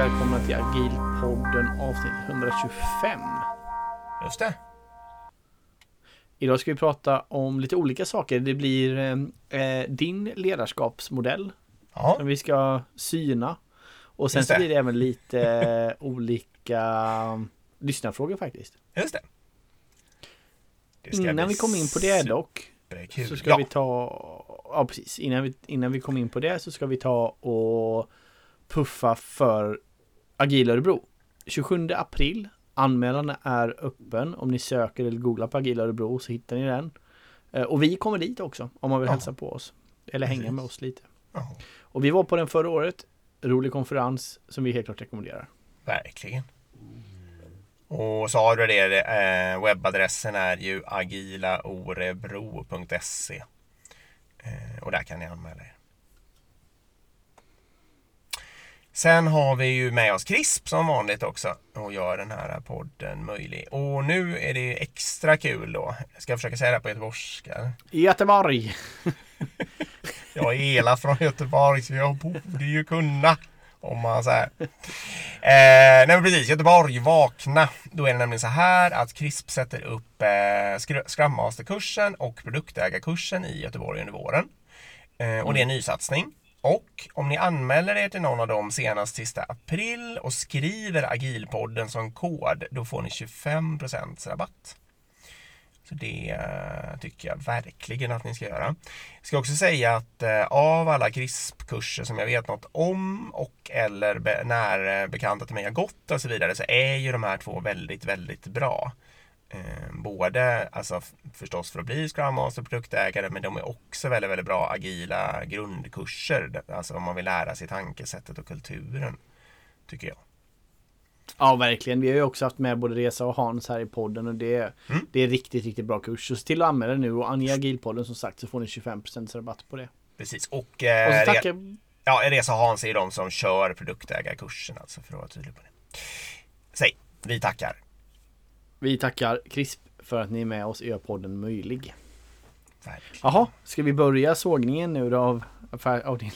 välkomna 0.00 0.40
till 0.46 0.54
Agilpodden 0.54 1.80
avsnitt 1.80 2.12
125. 2.28 3.20
Just 4.24 4.38
det. 4.38 4.54
Idag 6.38 6.60
ska 6.60 6.72
vi 6.72 6.78
prata 6.78 7.20
om 7.20 7.60
lite 7.60 7.76
olika 7.76 8.04
saker. 8.04 8.40
Det 8.40 8.54
blir 8.54 8.98
eh, 9.48 9.84
din 9.88 10.24
ledarskapsmodell 10.24 11.52
Ja, 11.94 12.14
som 12.16 12.26
vi 12.26 12.36
ska 12.36 12.82
syna. 12.96 13.56
Och 13.92 14.30
sen 14.30 14.44
så 14.44 14.54
blir 14.56 14.68
det 14.68 14.74
även 14.74 14.98
lite 14.98 15.40
eh, 16.00 16.06
olika 16.06 17.46
lyssnarfrågor 17.78 18.36
faktiskt. 18.36 18.74
just 18.96 19.12
det. 19.12 19.20
det 21.02 21.16
Innan 21.16 21.48
vi 21.48 21.54
kommer 21.54 21.78
in 21.78 21.88
på 21.88 21.98
det 21.98 22.22
dock 22.22 22.72
superkul. 22.90 23.28
så 23.28 23.36
ska 23.36 23.50
ja, 23.50 23.56
vi 23.56 23.64
ta, 23.64 24.18
ja 24.64 24.84
precis, 24.88 25.18
innan 25.18 25.42
vi, 25.42 25.54
innan 25.66 25.92
vi 25.92 26.00
kommer 26.00 26.20
in 26.20 26.28
på 26.28 26.40
det 26.40 26.58
så 26.58 26.70
ska 26.70 26.86
vi 26.86 26.96
ta 26.96 27.28
och 27.28 28.10
puffa 28.68 29.14
för 29.14 29.80
Agil 30.42 30.70
Örebro. 30.70 31.06
27 31.46 31.88
april, 31.94 32.48
anmälan 32.74 33.32
är 33.42 33.84
öppen. 33.84 34.34
Om 34.34 34.48
ni 34.50 34.58
söker 34.58 35.04
eller 35.04 35.18
googlar 35.20 35.46
på 35.46 35.58
Agil 35.58 35.80
Örebro 35.80 36.18
så 36.18 36.32
hittar 36.32 36.56
ni 36.56 36.64
den. 36.64 36.90
Eh, 37.52 37.62
Och 37.62 37.82
vi 37.82 37.96
kommer 37.96 38.18
dit 38.18 38.40
också 38.40 38.70
om 38.80 38.90
man 38.90 39.00
vill 39.00 39.06
Ja. 39.06 39.12
hälsa 39.12 39.32
på 39.32 39.52
oss. 39.52 39.72
Eller 40.12 40.26
hänga 40.26 40.40
Precis. 40.40 40.52
med 40.54 40.64
oss 40.64 40.80
lite. 40.80 41.02
ja, 41.32 41.56
Och 41.80 42.04
vi 42.04 42.10
var 42.10 42.24
på 42.24 42.36
den 42.36 42.46
förra 42.48 42.70
året. 42.70 43.04
Rolig 43.42 43.72
konferens 43.72 44.40
som 44.48 44.64
vi 44.64 44.72
helt 44.72 44.86
klart 44.86 45.00
rekommenderar. 45.00 45.48
verkligen. 45.84 46.42
Och 47.88 48.30
så 48.30 48.38
har 48.38 48.56
du 48.56 48.66
det, 48.66 49.00
eh, 49.00 49.62
webbadressen 49.64 50.34
är 50.34 50.56
ju 50.56 50.82
agilaorebro.se. 50.86 53.42
Eh, 54.38 54.82
och 54.82 54.90
där 54.90 55.02
kan 55.02 55.18
ni 55.18 55.26
anmäla 55.26 55.62
er. 55.62 55.74
Sen 58.92 59.26
har 59.26 59.56
vi 59.56 59.66
ju 59.66 59.90
med 59.90 60.14
oss 60.14 60.24
CRISP 60.24 60.68
som 60.68 60.86
vanligt 60.86 61.22
också 61.22 61.56
och 61.74 61.92
gör 61.92 62.16
den 62.16 62.30
här 62.30 62.60
podden 62.60 63.24
möjlig. 63.24 63.66
Och 63.70 64.04
nu 64.04 64.38
är 64.38 64.54
det 64.54 64.82
extra 64.82 65.36
kul 65.36 65.72
då. 65.72 65.94
Jag 66.14 66.22
ska 66.22 66.36
försöka 66.36 66.56
säga 66.56 66.72
det 66.72 66.80
på 66.80 66.88
göteborgska. 66.88 67.72
Göteborg! 67.90 68.76
Jag 70.34 70.54
är 70.54 70.58
hela 70.58 70.96
från 70.96 71.16
Göteborg 71.20 71.82
så 71.82 71.94
jag 71.94 72.16
borde 72.16 72.64
ju 72.64 72.84
kunna. 72.84 73.36
Om 73.80 73.98
man 73.98 74.24
säger. 74.24 74.50
Eh, 74.60 74.68
nej 75.42 76.06
men 76.06 76.22
precis, 76.22 76.48
Göteborg, 76.48 76.98
vakna. 76.98 77.68
Då 77.92 78.06
är 78.06 78.12
det 78.12 78.18
nämligen 78.18 78.40
så 78.40 78.46
här 78.46 78.90
att 78.90 79.12
CRISP 79.14 79.50
sätter 79.50 79.82
upp 79.82 80.22
eh, 80.22 80.26
Scr- 80.78 81.08
Scrum 81.08 81.32
Master-kursen 81.32 82.14
och 82.14 82.36
produktägarkursen 82.36 83.44
i 83.44 83.60
Göteborg 83.62 84.00
under 84.00 84.12
våren. 84.12 84.48
Eh, 85.18 85.40
och 85.40 85.54
det 85.54 85.60
är 85.60 85.62
en 85.62 85.68
nysatsning. 85.68 86.26
Och 86.60 87.08
om 87.14 87.28
ni 87.28 87.36
anmäler 87.36 87.96
er 87.96 88.08
till 88.08 88.20
någon 88.20 88.40
av 88.40 88.48
dem 88.48 88.70
senast 88.70 89.14
sista 89.14 89.42
april 89.42 90.18
och 90.22 90.32
skriver 90.32 91.12
agilpodden 91.12 91.88
som 91.88 92.12
kod, 92.12 92.64
då 92.70 92.84
får 92.84 93.02
ni 93.02 93.08
25% 93.08 94.28
rabatt. 94.28 94.76
Så 95.88 95.94
det 95.94 96.30
eh, 96.30 96.98
tycker 97.00 97.28
jag 97.28 97.36
verkligen 97.36 98.12
att 98.12 98.24
ni 98.24 98.34
ska 98.34 98.44
göra. 98.44 98.74
Jag 99.18 99.26
ska 99.26 99.38
också 99.38 99.54
säga 99.54 99.96
att 99.96 100.22
eh, 100.22 100.46
av 100.46 100.88
alla 100.88 101.10
CRISP-kurser 101.10 102.04
som 102.04 102.18
jag 102.18 102.26
vet 102.26 102.48
något 102.48 102.66
om 102.72 103.30
och 103.34 103.70
eller 103.70 104.18
be, 104.18 104.42
när 104.44 105.06
bekanta 105.06 105.46
till 105.46 105.54
mig 105.54 105.64
har 105.64 105.70
gått 105.70 106.10
och 106.10 106.20
så 106.20 106.28
vidare 106.28 106.54
så 106.54 106.64
är 106.68 106.96
ju 106.96 107.12
de 107.12 107.22
här 107.22 107.36
två 107.36 107.60
väldigt, 107.60 108.04
väldigt 108.04 108.46
bra. 108.46 108.92
Eh, 109.52 109.92
både 109.94 110.68
alltså 110.72 111.00
förstås 111.34 111.70
för 111.70 111.80
att 111.80 111.86
bli 111.86 112.08
Scrum 112.08 112.34
Master 112.34 112.62
och 112.62 112.68
produktägare 112.70 113.28
men 113.30 113.42
de 113.42 113.56
är 113.56 113.68
också 113.68 114.08
väldigt, 114.08 114.30
väldigt 114.30 114.46
bra 114.46 114.70
agila 114.74 115.44
grundkurser. 115.44 116.62
Alltså 116.68 116.94
om 116.94 117.02
man 117.02 117.16
vill 117.16 117.24
lära 117.24 117.54
sig 117.54 117.68
tankesättet 117.68 118.38
och 118.38 118.46
kulturen. 118.46 119.16
Tycker 119.86 120.08
jag. 120.08 120.16
Ja, 121.38 121.56
verkligen. 121.56 122.00
Vi 122.00 122.08
har 122.08 122.14
ju 122.14 122.22
också 122.22 122.44
haft 122.44 122.58
med 122.58 122.78
både 122.78 122.94
Resa 122.94 123.26
och 123.26 123.34
Hans 123.36 123.68
här 123.68 123.80
i 123.80 123.86
podden 123.86 124.26
och 124.26 124.34
det, 124.34 124.72
Mm. 124.90 125.06
det 125.12 125.20
är 125.20 125.28
riktigt, 125.28 125.64
riktigt 125.64 125.84
bra 125.84 125.98
kurs. 126.00 126.28
Så 126.28 126.36
se 126.36 126.46
till 126.46 126.62
att 126.62 126.68
anmäla 126.68 126.94
nu 126.94 127.12
och 127.12 127.30
ange 127.30 127.54
Agilpodden 127.54 128.04
som 128.04 128.14
sagt 128.14 128.40
så 128.40 128.46
får 128.46 128.60
ni 128.60 128.66
25% 128.66 129.34
rabatt 129.36 129.64
på 129.68 129.76
det. 129.76 129.88
Precis. 130.16 130.46
Och, 130.48 130.58
Och 130.58 130.82
eh, 130.82 131.22
re- 131.22 131.24
tackar 131.26 131.54
Ja, 132.04 132.20
Resa 132.30 132.52
Hans 132.52 132.84
är 132.84 132.94
de 132.94 133.10
som 133.10 133.30
kör 133.30 133.74
produktägarkursen 133.74 134.78
alltså 134.80 135.00
för 135.00 135.12
att 135.14 135.18
vara 135.18 135.28
tydlig 135.28 135.54
på 135.56 135.62
det. 135.62 135.98
Säg, 136.72 136.96
vi 137.22 137.40
tackar. 137.40 137.76
Vi 138.80 138.98
tackar 138.98 139.40
CRISP 139.50 139.80
för 139.98 140.20
att 140.20 140.30
ni 140.30 140.40
är 140.40 140.44
med 140.44 140.66
oss 140.66 140.80
och 140.80 140.86
gör 140.86 140.98
podden 140.98 141.40
möjlig. 141.40 141.94
Verkligen. 142.84 143.20
Jaha, 143.22 143.46
ska 143.64 143.82
vi 143.82 143.92
börja 143.92 144.34
sågningen 144.34 144.92
nu 144.92 145.10
då 145.10 145.18
av, 145.18 145.44
affär, 145.70 146.00
av 146.00 146.18
din 146.18 146.30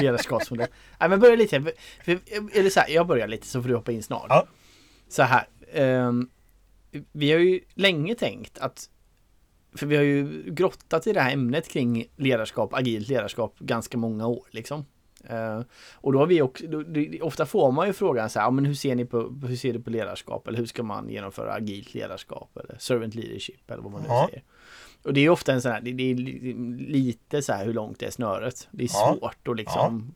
ledarskapsmodell? 0.00 0.68
Nej 1.00 1.08
men 1.08 1.20
börja 1.20 1.36
lite, 1.36 1.64
för, 2.04 2.18
eller 2.52 2.70
så 2.70 2.80
här, 2.80 2.88
jag 2.88 3.06
börjar 3.06 3.28
lite 3.28 3.46
så 3.46 3.62
får 3.62 3.68
du 3.68 3.74
hoppa 3.74 3.92
in 3.92 4.02
snart. 4.02 4.26
Ja. 4.28 4.46
Så 5.08 5.22
här, 5.22 5.46
ehm, 5.72 6.30
vi 7.12 7.32
har 7.32 7.38
ju 7.38 7.60
länge 7.74 8.14
tänkt 8.14 8.58
att 8.58 8.90
för 9.74 9.86
vi 9.86 9.96
har 9.96 10.02
ju 10.02 10.42
grottat 10.52 11.06
i 11.06 11.12
det 11.12 11.20
här 11.20 11.32
ämnet 11.32 11.68
kring 11.68 12.06
ledarskap, 12.16 12.74
agilt 12.74 13.08
ledarskap 13.08 13.58
ganska 13.58 13.98
många 13.98 14.26
år 14.26 14.46
liksom. 14.50 14.84
Eh, 15.28 15.60
och 15.94 16.12
då 16.12 16.18
har 16.18 16.26
vi 16.26 16.42
också, 16.42 16.66
då, 16.66 16.82
det- 16.82 17.20
ofta 17.22 17.46
får 17.46 17.72
man 17.72 17.86
ju 17.86 17.92
frågan 17.92 18.30
så 18.30 18.38
här, 18.38 18.46
ja, 18.46 18.50
men 18.50 18.64
hur 18.64 18.74
ser 18.74 18.94
ni 18.94 19.04
på, 19.04 19.34
hur 19.46 19.56
ser 19.56 19.72
du 19.72 19.80
på 19.80 19.90
ledarskap? 19.90 20.48
Eller 20.48 20.58
hur 20.58 20.66
ska 20.66 20.82
man 20.82 21.08
genomföra 21.08 21.52
agilt 21.52 21.94
ledarskap? 21.94 22.56
Eller 22.56 22.78
servant 22.78 23.14
leadership 23.14 23.70
eller 23.70 23.82
vad 23.82 23.92
man 23.92 24.00
nu 24.02 24.08
Ja. 24.08 24.26
säger. 24.28 24.42
Och 25.04 25.12
det 25.14 25.20
är 25.20 25.28
ofta 25.30 25.52
en 25.52 25.62
sån 25.62 25.72
här, 25.72 25.80
det, 25.80 25.92
det 25.92 26.10
är 26.10 26.14
li- 26.14 26.54
lite 26.88 27.42
så 27.42 27.52
här 27.52 27.64
hur 27.66 27.72
långt 27.72 28.02
är 28.02 28.10
snöret. 28.10 28.68
Det 28.70 28.84
är 28.84 28.90
Ja. 28.92 29.16
svårt 29.20 29.48
att 29.48 29.56
liksom 29.56 30.14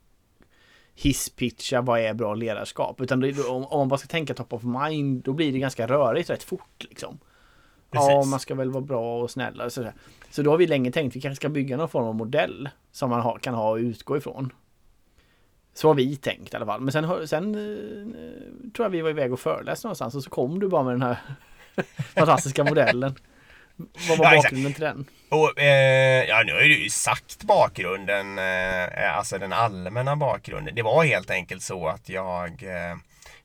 hisspitcha 0.95 1.81
vad 1.81 1.99
är 1.99 2.13
bra 2.13 2.33
ledarskap. 2.33 3.01
Utan 3.01 3.19
det, 3.19 3.39
om, 3.47 3.65
om 3.65 3.79
man 3.79 3.87
bara 3.87 3.97
ska 3.97 4.07
tänka 4.07 4.33
top 4.33 4.53
of 4.53 4.63
mind, 4.63 5.23
då 5.23 5.33
blir 5.33 5.51
det 5.51 5.59
ganska 5.59 5.87
rörigt 5.87 6.29
rätt 6.29 6.43
fort 6.43 6.85
liksom. 6.89 7.19
Ja, 7.91 8.23
man 8.25 8.39
ska 8.39 8.55
väl 8.55 8.69
vara 8.71 8.81
bra 8.83 9.21
och 9.21 9.31
snäll. 9.31 9.61
och 9.61 9.71
sådär. 9.71 9.93
Så 10.29 10.41
då 10.41 10.49
har 10.51 10.57
vi 10.57 10.67
länge 10.67 10.91
tänkt 10.91 11.15
vi 11.15 11.21
kanske 11.21 11.35
ska 11.35 11.49
bygga 11.49 11.77
någon 11.77 11.89
form 11.89 12.05
av 12.05 12.15
modell 12.15 12.69
som 12.91 13.09
man 13.09 13.21
ha, 13.21 13.37
kan 13.37 13.53
ha 13.53 13.69
och 13.71 13.75
utgå 13.77 14.17
ifrån. 14.17 14.53
Så 15.79 15.87
har 15.87 15.95
vi 15.95 16.15
tänkt 16.15 16.53
i 16.53 16.55
alla 16.55 16.65
fall. 16.65 16.81
Men 16.81 16.91
sen, 16.91 17.27
sen 17.27 17.55
eh, 17.55 18.71
tror 18.71 18.85
jag 18.85 18.89
vi 18.89 19.01
var 19.01 19.09
iväg 19.09 19.33
och 19.33 19.39
föreläste 19.39 19.87
någonstans 19.87 20.15
och 20.15 20.23
så 20.23 20.29
kom 20.29 20.59
du 20.59 20.69
bara 20.69 20.83
med 20.83 20.93
den 20.93 21.01
här 21.01 21.17
fantastiska 22.15 22.63
modellen. 22.63 23.15
Vad 24.09 24.17
var 24.17 24.25
Ja, 24.25 24.35
bakgrunden 24.35 24.73
till 24.73 24.83
den? 24.83 25.05
Och, 25.29 25.59
eh, 25.59 26.25
ja, 26.25 26.43
nu 26.45 26.53
har 26.53 26.61
ju 26.61 26.83
du 26.83 26.89
sagt 26.89 27.43
bakgrunden, 27.43 28.39
eh, 28.39 29.17
alltså 29.17 29.37
den 29.37 29.53
allmänna 29.53 30.15
bakgrunden. 30.15 30.75
Det 30.75 30.81
var 30.81 31.03
helt 31.03 31.29
enkelt 31.29 31.61
så 31.61 31.87
att 31.87 32.09
jag 32.09 32.63
eh, 32.63 32.97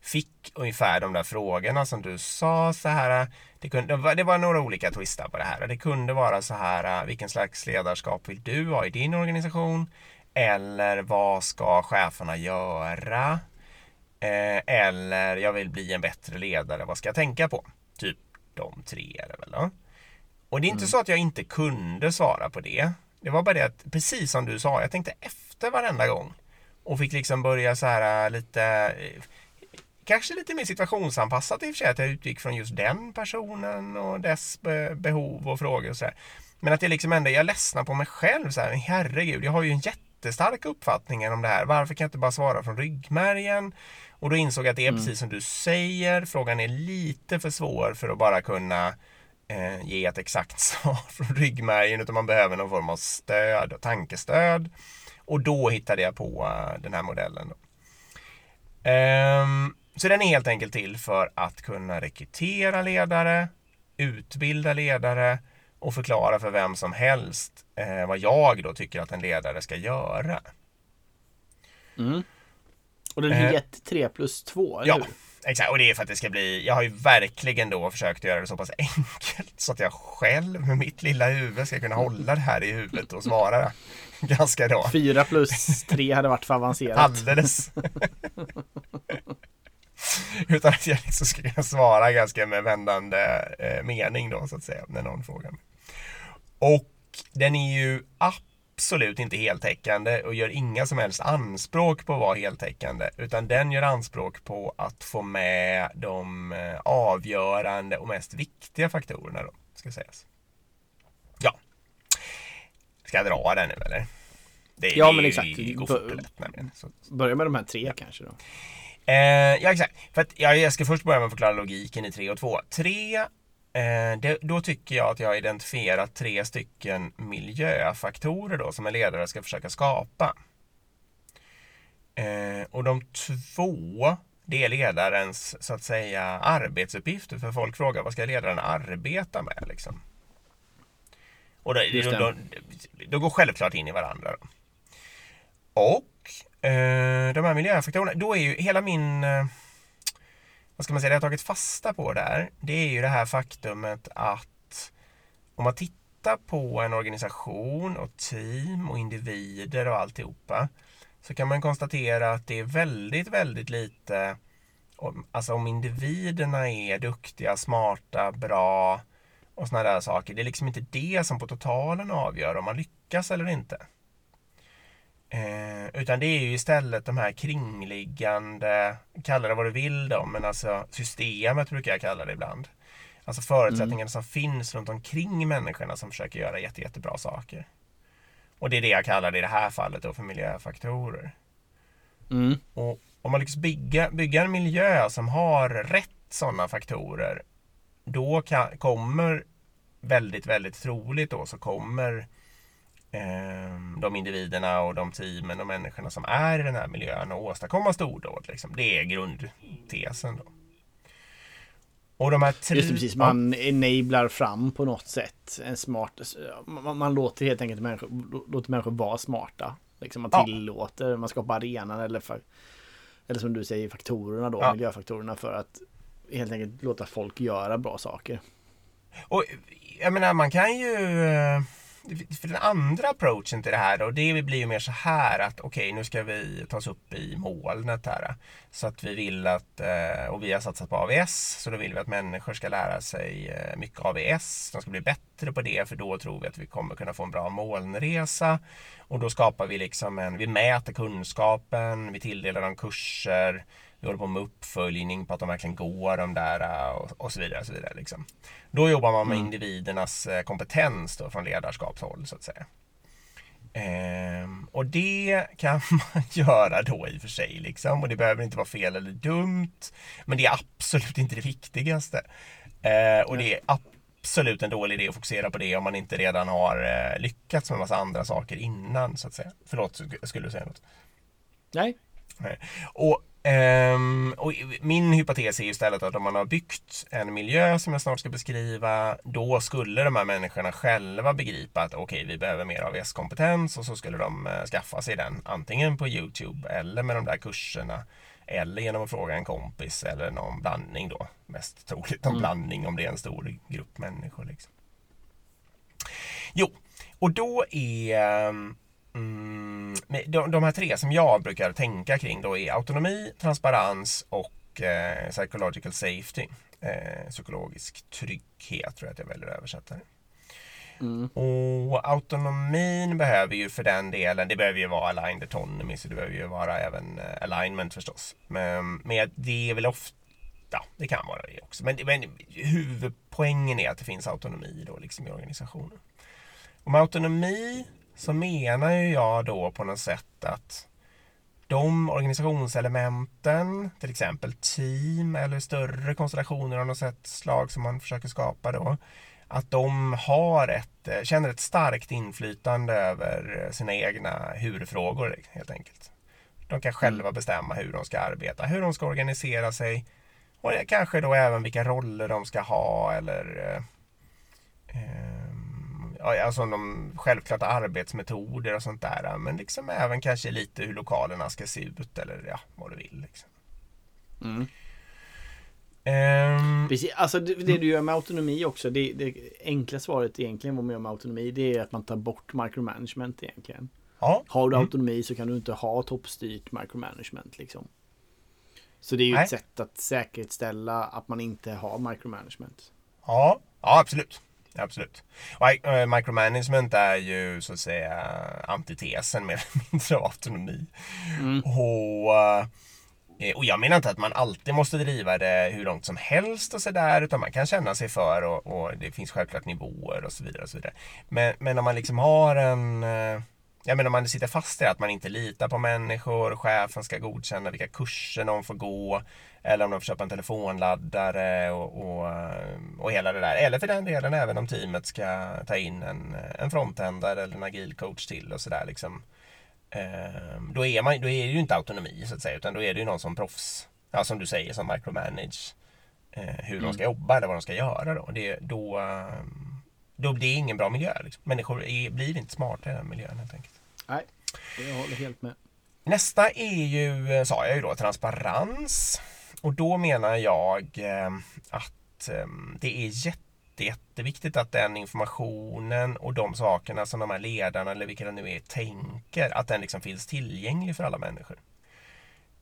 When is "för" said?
31.75-31.79, 47.41-47.51, 47.95-48.09, 60.99-61.31, 66.41-66.51, 75.95-76.03, 86.45-86.55, 120.13-120.21, 137.39-137.53, 190.13-190.23, 222.21-222.41, 225.37-225.53, 232.41-232.49, 245.89-245.97, 267.21-267.29, 323.71-323.83, 408.09-408.43, 423.79-423.87, 460.97-461.05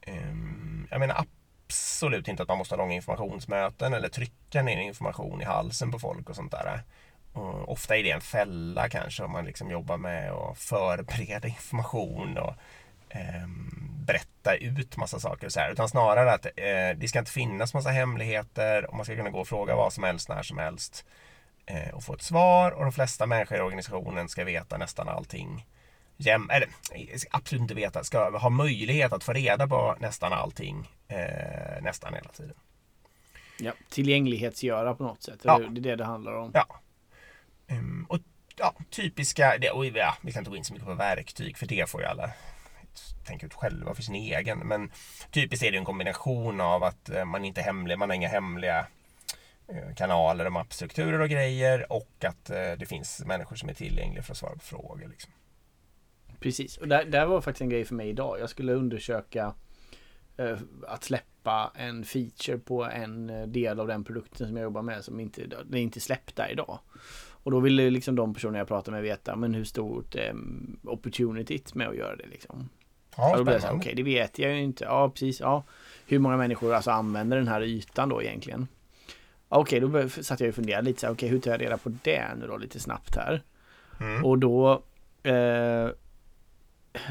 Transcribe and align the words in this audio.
Ehm, 0.00 0.88
Jag 0.90 1.00
menar 1.00 1.26
absolut 1.66 2.28
inte 2.28 2.42
att 2.42 2.48
man 2.48 2.58
måste 2.58 2.74
ha 2.74 2.82
långa 2.82 2.94
informationsmöten 2.94 3.94
eller 3.94 4.08
trycka 4.08 4.62
ner 4.62 4.80
information 4.80 5.42
i 5.42 5.44
halsen 5.44 5.90
på 5.92 5.98
folk 5.98 6.30
och 6.30 6.36
sånt 6.36 6.52
där. 6.52 6.82
Och 7.32 7.72
ofta 7.72 7.96
är 7.96 8.02
det 8.02 8.10
en 8.10 8.20
fälla 8.20 8.88
kanske 8.88 9.22
om 9.22 9.32
man 9.32 9.44
liksom 9.44 9.70
jobbar 9.70 9.96
med 9.96 10.32
att 10.32 10.58
förbereda 10.58 11.48
information 11.48 12.38
och 12.38 12.54
ehm, 13.08 13.92
berätta 14.06 14.54
ut 14.54 14.96
massa 14.96 15.20
saker 15.20 15.46
och 15.46 15.52
så 15.52 15.60
här. 15.60 15.72
Utan 15.72 15.88
snarare 15.88 16.32
att 16.32 16.46
eh, 16.46 16.96
det 16.96 17.08
ska 17.08 17.18
inte 17.18 17.30
finnas 17.30 17.74
massa 17.74 17.90
hemligheter 17.90 18.90
och 18.90 18.96
man 18.96 19.04
ska 19.04 19.16
kunna 19.16 19.30
gå 19.30 19.40
och 19.40 19.48
fråga 19.48 19.76
vad 19.76 19.92
som 19.92 20.04
helst 20.04 20.28
när 20.28 20.42
som 20.42 20.58
helst 20.58 21.04
eh, 21.66 21.94
och 21.94 22.04
få 22.04 22.14
ett 22.14 22.22
svar 22.22 22.70
och 22.70 22.82
de 22.82 22.92
flesta 22.92 23.26
människor 23.26 23.58
i 23.58 23.60
organisationen 23.60 24.28
ska 24.28 24.44
veta 24.44 24.78
nästan 24.78 25.08
allting. 25.08 25.66
Jäm, 26.16 26.50
eller 26.50 26.68
eh, 26.92 27.20
absolut 27.30 27.62
inte 27.62 27.74
veta, 27.74 28.04
ska 28.04 28.38
ha 28.38 28.50
möjlighet 28.50 29.12
att 29.12 29.24
få 29.24 29.32
reda 29.32 29.66
på 29.66 29.96
nästan 30.00 30.32
allting 30.32 30.90
eh, 31.08 31.82
nästan 31.82 32.14
hela 32.14 32.28
tiden. 32.28 32.56
Ja, 33.58 33.72
tillgänglighetsgöra 33.90 34.94
på 34.94 35.02
något 35.02 35.22
sätt. 35.22 35.40
Ja. 35.42 35.58
Det 35.58 35.64
är 35.64 35.82
det 35.82 35.96
det 35.96 36.04
handlar 36.04 36.32
om. 36.32 36.50
Ja. 36.54 36.81
Ehm, 37.66 38.06
och 38.08 38.18
ja, 38.56 38.74
typiska, 38.90 39.58
det, 39.60 39.70
och, 39.70 39.86
ja, 39.86 40.16
vi 40.20 40.32
kan 40.32 40.40
inte 40.40 40.50
gå 40.50 40.56
in 40.56 40.64
så 40.64 40.72
mycket 40.72 40.88
på 40.88 40.94
verktyg 40.94 41.58
för 41.58 41.66
det 41.66 41.90
får 41.90 42.00
ju 42.00 42.06
alla 42.06 42.30
tänka 43.24 43.46
ut 43.46 43.54
själva 43.54 43.94
för 43.94 44.02
sin 44.02 44.14
egen. 44.14 44.58
Men 44.58 44.90
typiskt 45.30 45.64
är 45.64 45.72
det 45.72 45.78
en 45.78 45.84
kombination 45.84 46.60
av 46.60 46.84
att 46.84 47.10
eh, 47.10 47.24
man 47.24 47.44
inte 47.44 47.60
är 47.60 47.64
hemlig, 47.64 47.98
man 47.98 48.10
har 48.10 48.16
inga 48.16 48.28
hemliga 48.28 48.86
eh, 49.68 49.94
kanaler 49.96 50.46
och 50.46 50.52
mappstrukturer 50.52 51.20
och 51.20 51.28
grejer 51.28 51.92
och 51.92 52.24
att 52.24 52.50
eh, 52.50 52.72
det 52.78 52.86
finns 52.86 53.24
människor 53.26 53.56
som 53.56 53.68
är 53.68 53.74
tillgängliga 53.74 54.22
för 54.22 54.32
att 54.32 54.38
svara 54.38 54.54
på 54.54 54.60
frågor. 54.60 55.08
Liksom. 55.08 55.32
Precis, 56.40 56.76
och 56.76 56.88
där, 56.88 57.04
där 57.04 57.26
var 57.26 57.40
faktiskt 57.40 57.62
en 57.62 57.68
grej 57.68 57.84
för 57.84 57.94
mig 57.94 58.08
idag. 58.08 58.40
Jag 58.40 58.50
skulle 58.50 58.72
undersöka 58.72 59.54
eh, 60.36 60.58
att 60.88 61.04
släppa 61.04 61.72
en 61.74 62.04
feature 62.04 62.58
på 62.58 62.84
en 62.84 63.26
del 63.52 63.80
av 63.80 63.86
den 63.86 64.04
produkten 64.04 64.46
som 64.46 64.56
jag 64.56 64.64
jobbar 64.64 64.82
med 64.82 65.04
som 65.04 65.20
inte, 65.20 65.46
den 65.46 65.74
är 65.74 65.78
inte 65.78 66.00
släppt 66.00 66.36
där 66.36 66.48
idag. 66.52 66.78
Och 67.42 67.50
då 67.50 67.60
ville 67.60 67.90
liksom 67.90 68.16
de 68.16 68.34
personer 68.34 68.58
jag 68.58 68.68
pratar 68.68 68.92
med 68.92 69.02
veta, 69.02 69.36
men 69.36 69.54
hur 69.54 69.64
stort 69.64 70.14
eh, 70.14 70.32
opportunityt 70.84 71.74
med 71.74 71.88
att 71.88 71.96
göra 71.96 72.16
det 72.16 72.26
liksom. 72.26 72.68
Ja, 73.16 73.30
Ja, 73.30 73.36
då 73.36 73.44
blev 73.44 73.54
jag 73.54 73.62
så 73.62 73.68
okej 73.76 73.94
det 73.94 74.02
vet 74.02 74.38
jag 74.38 74.50
ju 74.52 74.60
inte. 74.62 74.84
Ja 74.84 75.10
precis, 75.10 75.40
ja. 75.40 75.64
Hur 76.06 76.18
många 76.18 76.36
människor 76.36 76.74
alltså 76.74 76.90
använder 76.90 77.36
den 77.36 77.48
här 77.48 77.60
ytan 77.62 78.08
då 78.08 78.22
egentligen? 78.22 78.68
Okej, 79.48 79.80
då 79.80 79.88
bör- 79.88 80.22
satt 80.22 80.40
jag 80.40 80.48
och 80.48 80.54
funderade 80.54 80.84
lite 80.86 81.00
så 81.00 81.06
här, 81.06 81.14
okej 81.14 81.28
hur 81.28 81.38
tar 81.38 81.50
jag 81.50 81.60
reda 81.60 81.78
på 81.78 81.92
det 82.02 82.34
nu 82.40 82.46
då 82.46 82.56
lite 82.56 82.80
snabbt 82.80 83.16
här? 83.16 83.42
Mm. 84.00 84.24
Och 84.24 84.38
då 84.38 84.82
eh, 85.22 85.88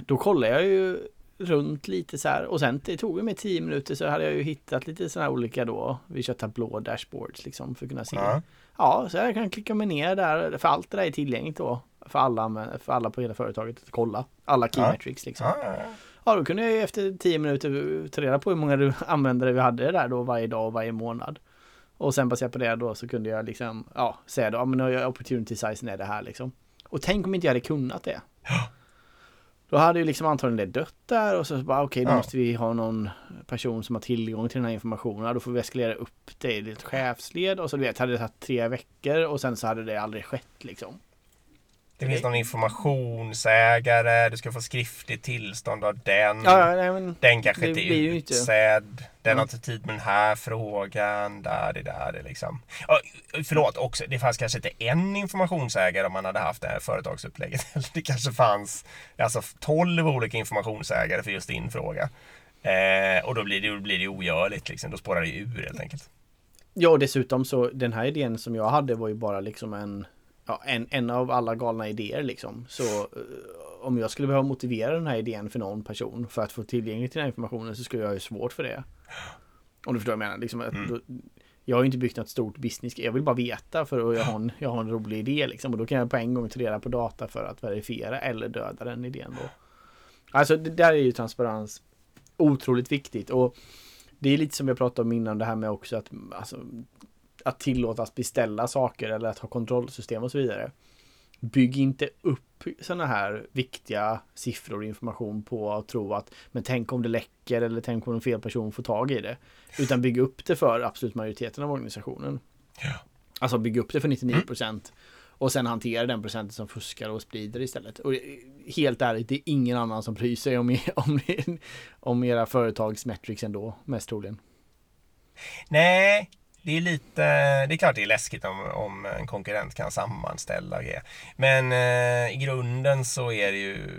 Då 0.05 0.17
kollade 0.17 0.53
jag 0.53 0.63
ju 0.65 0.97
runt 1.45 1.87
lite 1.87 2.17
så 2.17 2.29
här 2.29 2.45
och 2.45 2.59
sen 2.59 2.81
det 2.85 2.97
tog 2.97 3.17
ju 3.17 3.23
mig 3.23 3.35
tio 3.35 3.61
minuter 3.61 3.95
så 3.95 4.07
hade 4.07 4.23
jag 4.23 4.33
ju 4.33 4.41
hittat 4.43 4.87
lite 4.87 5.09
sådana 5.09 5.25
här 5.29 5.33
olika 5.33 5.65
då 5.65 5.97
Vi 6.07 6.23
kör 6.23 6.33
tablå 6.33 6.79
dashboards 6.79 7.45
liksom 7.45 7.75
för 7.75 7.85
att 7.85 7.89
kunna 7.89 8.05
se 8.05 8.15
Ja. 8.15 8.41
Ja, 8.77 9.07
så 9.11 9.17
jag 9.17 9.33
kan 9.33 9.49
klicka 9.49 9.75
mig 9.75 9.87
ner 9.87 10.15
där 10.15 10.57
för 10.57 10.67
allt 10.67 10.91
det 10.91 10.97
där 10.97 11.03
är 11.03 11.11
tillgängligt 11.11 11.57
då 11.57 11.81
för 12.05 12.19
alla, 12.19 12.67
för 12.83 12.93
alla 12.93 13.09
på 13.09 13.21
hela 13.21 13.33
företaget 13.33 13.83
att 13.83 13.91
kolla 13.91 14.25
alla 14.45 14.67
key 14.67 14.81
Ja. 14.83 14.91
metrics 14.91 15.25
liksom 15.25 15.47
Ja, 15.49 15.57
ja, 15.63 15.75
ja. 15.77 15.85
Ja, 16.25 16.35
då 16.35 16.45
kunde 16.45 16.63
jag 16.63 16.71
ju 16.71 16.77
efter 16.81 17.17
10 17.17 17.39
minuter 17.39 18.07
ta 18.07 18.21
reda 18.21 18.39
på 18.39 18.49
hur 18.49 18.57
många 18.57 18.93
användare 19.07 19.51
vi 19.51 19.59
hade 19.59 19.91
där 19.91 20.07
då 20.07 20.23
varje 20.23 20.47
dag 20.47 20.65
och 20.67 20.73
varje 20.73 20.91
månad. 20.91 21.39
Och 21.97 22.13
sen 22.15 22.29
baserat 22.29 22.51
på 22.51 22.57
det 22.57 22.75
då 22.75 22.95
så 22.95 23.07
kunde 23.07 23.29
jag 23.29 23.45
liksom, 23.45 23.87
ja, 23.95 24.19
säga 24.25 24.49
då, 24.51 24.57
ja 24.57 24.65
men 24.65 25.05
opportunity 25.05 25.55
sizen 25.55 25.89
är 25.89 25.97
det 25.97 26.05
här 26.05 26.21
liksom. 26.21 26.51
Och 26.89 27.01
tänk 27.01 27.27
om 27.27 27.35
inte 27.35 27.47
jag 27.47 27.49
hade 27.49 27.59
kunnat 27.59 28.03
det. 28.03 28.21
Då 29.71 29.77
hade 29.77 29.99
ju 29.99 30.05
liksom 30.05 30.27
antagligen 30.27 30.57
det 30.73 30.79
dött 30.79 30.95
där 31.05 31.39
och 31.39 31.47
så 31.47 31.57
bara 31.57 31.83
okej, 31.83 32.05
då 32.05 32.11
Ja. 32.11 32.15
måste 32.15 32.37
vi 32.37 32.53
ha 32.53 32.73
någon 32.73 33.09
person 33.47 33.83
som 33.83 33.95
har 33.95 34.01
tillgång 34.01 34.49
till 34.49 34.57
den 34.57 34.65
här 34.65 34.73
informationen. 34.73 35.33
Då 35.33 35.39
får 35.39 35.51
vi 35.51 35.59
eskalera 35.59 35.93
upp 35.93 36.31
det 36.37 36.51
i 36.53 36.71
ett 36.71 36.83
chefsled 36.83 37.59
och 37.59 37.69
så 37.69 37.77
du 37.77 37.83
vet, 37.83 37.97
hade 37.97 38.11
det 38.11 38.17
tagit 38.17 38.39
tre 38.39 38.67
veckor 38.67 39.25
och 39.25 39.41
sen 39.41 39.55
så 39.57 39.67
hade 39.67 39.83
det 39.83 39.97
aldrig 40.01 40.25
skett 40.25 40.47
liksom. 40.63 40.99
Det 42.01 42.07
finns 42.07 42.23
någon 42.23 42.35
informationsägare, 42.35 44.29
du 44.29 44.37
ska 44.37 44.51
få 44.51 44.61
skriftligt 44.61 45.23
tillstånd 45.23 45.83
av 45.83 45.99
den. 46.03 46.43
Ja, 46.43 46.75
nej, 46.75 46.91
men 46.91 47.15
Den 47.19 47.41
kanske 47.43 47.61
Det 47.61 47.69
inte 47.69 47.81
är 47.81 48.13
inte- 48.13 48.33
utsedd. 48.33 49.03
Den 49.21 49.37
har 49.37 49.43
inte 49.43 49.59
tid 49.59 49.85
med 49.85 49.95
den 49.95 50.01
här 50.01 50.35
frågan. 50.35 51.41
Där, 51.41 51.73
det 51.73 51.81
där, 51.81 52.11
det 52.11 52.21
liksom. 52.29 52.61
Ja, 52.87 52.99
förlåt 53.47 53.77
också, 53.77 54.03
det 54.07 54.19
fanns 54.19 54.37
kanske 54.37 54.57
inte 54.57 54.69
en 54.83 55.15
informationsägare 55.15 56.05
om 56.07 56.13
man 56.13 56.25
hade 56.25 56.39
haft 56.39 56.61
det 56.61 56.67
här 56.67 56.79
företagsupplägget. 56.79 57.65
Det 57.93 58.01
kanske 58.01 58.31
fanns 58.31 58.85
alltså 59.17 59.41
12 59.59 60.07
olika 60.07 60.37
informationsägare 60.37 61.23
för 61.23 61.31
just 61.31 61.47
din 61.47 61.71
fråga. 61.71 62.09
Eh, 62.63 63.25
och 63.25 63.35
då 63.35 63.43
blir 63.43 63.61
det, 63.61 63.69
då 63.69 63.79
blir 63.79 63.99
det 63.99 64.07
ogörligt 64.07 64.69
liksom. 64.69 64.91
Då 64.91 64.97
spårar 64.97 65.21
det 65.21 65.29
ur 65.31 65.63
helt 65.67 65.79
enkelt. 65.79 66.09
Ja, 66.73 66.89
och 66.89 66.99
dessutom 66.99 67.45
så 67.45 67.69
den 67.69 67.93
här 67.93 68.05
idén 68.05 68.37
som 68.37 68.55
jag 68.55 68.69
hade 68.69 68.95
var 68.95 69.07
ju 69.07 69.13
bara 69.13 69.39
liksom 69.39 69.73
en, 69.73 70.05
ja, 70.51 70.61
en, 70.65 70.87
en 70.89 71.09
av 71.09 71.31
alla 71.31 71.55
galna 71.55 71.89
idéer 71.89 72.23
liksom. 72.23 72.65
Så 72.69 72.83
eh, 72.83 73.07
om 73.81 73.97
jag 73.97 74.11
skulle 74.11 74.27
behöva 74.27 74.47
motivera 74.47 74.93
den 74.93 75.07
här 75.07 75.17
idén 75.17 75.49
för 75.49 75.59
någon 75.59 75.83
person 75.83 76.27
för 76.27 76.41
att 76.41 76.51
få 76.51 76.63
tillgång 76.63 76.99
till 76.99 77.09
den 77.09 77.21
här 77.21 77.27
informationen 77.27 77.75
så 77.75 77.83
skulle 77.83 78.03
jag 78.03 78.09
ha 78.09 78.19
svårt 78.19 78.53
för 78.53 78.63
det. 78.63 78.83
Om 79.85 79.93
du 79.93 79.99
förstår 79.99 80.11
vad 80.11 80.25
jag 80.25 80.29
menar. 80.29 80.37
Liksom, 80.37 80.61
att 80.61 80.73
Mm. 80.73 80.87
då, 80.89 80.99
jag 81.65 81.77
har 81.77 81.83
ju 81.83 81.85
inte 81.85 81.97
byggt 81.97 82.17
något 82.17 82.29
stort 82.29 82.57
business. 82.57 82.97
Jag 82.97 83.11
vill 83.11 83.23
bara 83.23 83.35
veta 83.35 83.85
för 83.85 84.11
att 84.11 84.17
jag 84.17 84.23
har 84.23 84.35
en, 84.35 84.51
jag 84.59 84.69
har 84.69 84.81
en 84.81 84.89
rolig 84.89 85.19
idé 85.19 85.47
liksom. 85.47 85.71
Och 85.71 85.77
då 85.77 85.85
kan 85.85 85.97
jag 85.97 86.09
på 86.09 86.17
en 86.17 86.33
gång 86.33 86.49
ta 86.49 86.59
reda 86.59 86.79
på 86.79 86.89
data 86.89 87.27
för 87.27 87.43
att 87.43 87.63
verifiera 87.63 88.19
eller 88.19 88.49
döda 88.49 88.85
den 88.85 89.05
idén 89.05 89.35
då. 89.41 89.49
Alltså 90.31 90.57
det 90.57 90.69
där 90.69 90.93
är 90.93 90.97
ju 90.97 91.11
transparens 91.11 91.81
otroligt 92.37 92.91
viktigt. 92.91 93.29
Och 93.29 93.55
det 94.19 94.29
är 94.29 94.37
lite 94.37 94.55
som 94.55 94.67
jag 94.67 94.77
pratade 94.77 95.05
om 95.05 95.11
innan 95.11 95.37
det 95.37 95.45
här 95.45 95.55
med 95.55 95.69
också 95.69 95.97
att 95.97 96.11
alltså, 96.31 96.57
att 97.45 97.59
tillåtas 97.59 98.15
beställa 98.15 98.67
saker 98.67 99.09
eller 99.09 99.29
att 99.29 99.39
ha 99.39 99.49
kontrollsystem 99.49 100.23
och 100.23 100.31
så 100.31 100.37
vidare. 100.37 100.71
Bygg 101.39 101.77
inte 101.77 102.09
upp 102.21 102.63
sådana 102.81 103.05
här 103.05 103.47
viktiga 103.51 104.21
siffror 104.33 104.77
och 104.77 104.83
information 104.83 105.43
på 105.43 105.73
att 105.73 105.87
tro 105.87 106.13
att 106.13 106.33
men 106.51 106.63
tänk 106.63 106.93
om 106.93 107.01
det 107.01 107.09
läcker 107.09 107.61
eller 107.61 107.81
tänk 107.81 108.07
om 108.07 108.13
en 108.13 108.21
fel 108.21 108.41
person 108.41 108.71
får 108.71 108.83
tag 108.83 109.11
i 109.11 109.21
det. 109.21 109.37
Utan 109.79 110.01
bygg 110.01 110.17
upp 110.17 110.45
det 110.45 110.55
för 110.55 110.79
absolut 110.79 111.15
majoriteten 111.15 111.63
av 111.63 111.71
organisationen. 111.71 112.39
Ja. 112.83 112.93
Alltså 113.39 113.57
bygg 113.57 113.77
upp 113.77 113.93
det 113.93 114.01
för 114.01 114.07
99% 114.07 114.91
och 115.41 115.51
sen 115.51 115.65
hantera 115.65 116.05
den 116.05 116.21
procenten 116.21 116.53
som 116.53 116.67
fuskar 116.67 117.09
och 117.09 117.21
sprider 117.21 117.61
istället. 117.61 117.99
Och 117.99 118.13
helt 118.75 119.01
ärligt, 119.01 119.27
det 119.27 119.35
är 119.35 119.41
ingen 119.45 119.77
annan 119.77 120.03
som 120.03 120.13
bryr 120.13 120.35
sig 120.35 120.57
om, 120.57 120.77
om, 120.95 121.19
om 121.99 122.23
era 122.23 122.45
företags 122.45 123.05
metrics 123.05 123.43
ändå, 123.43 123.75
mest 123.85 124.09
troligen. 124.09 124.39
Nej, 125.69 126.29
det 126.63 126.77
är 126.77 126.81
lite, 126.81 127.21
det 127.65 127.75
är 127.75 127.77
klart 127.77 127.95
det 127.95 128.03
är 128.03 128.07
läskigt 128.07 128.45
om, 128.45 128.59
om 128.73 129.05
en 129.05 129.27
konkurrent 129.27 129.75
kan 129.75 129.91
sammanställa 129.91 130.83
grejer. 130.83 131.03
Men 131.35 131.71
eh, 131.71 132.33
i 132.33 132.37
grunden 132.37 133.05
så 133.05 133.31
är 133.31 133.51
det 133.51 133.57
ju 133.57 133.89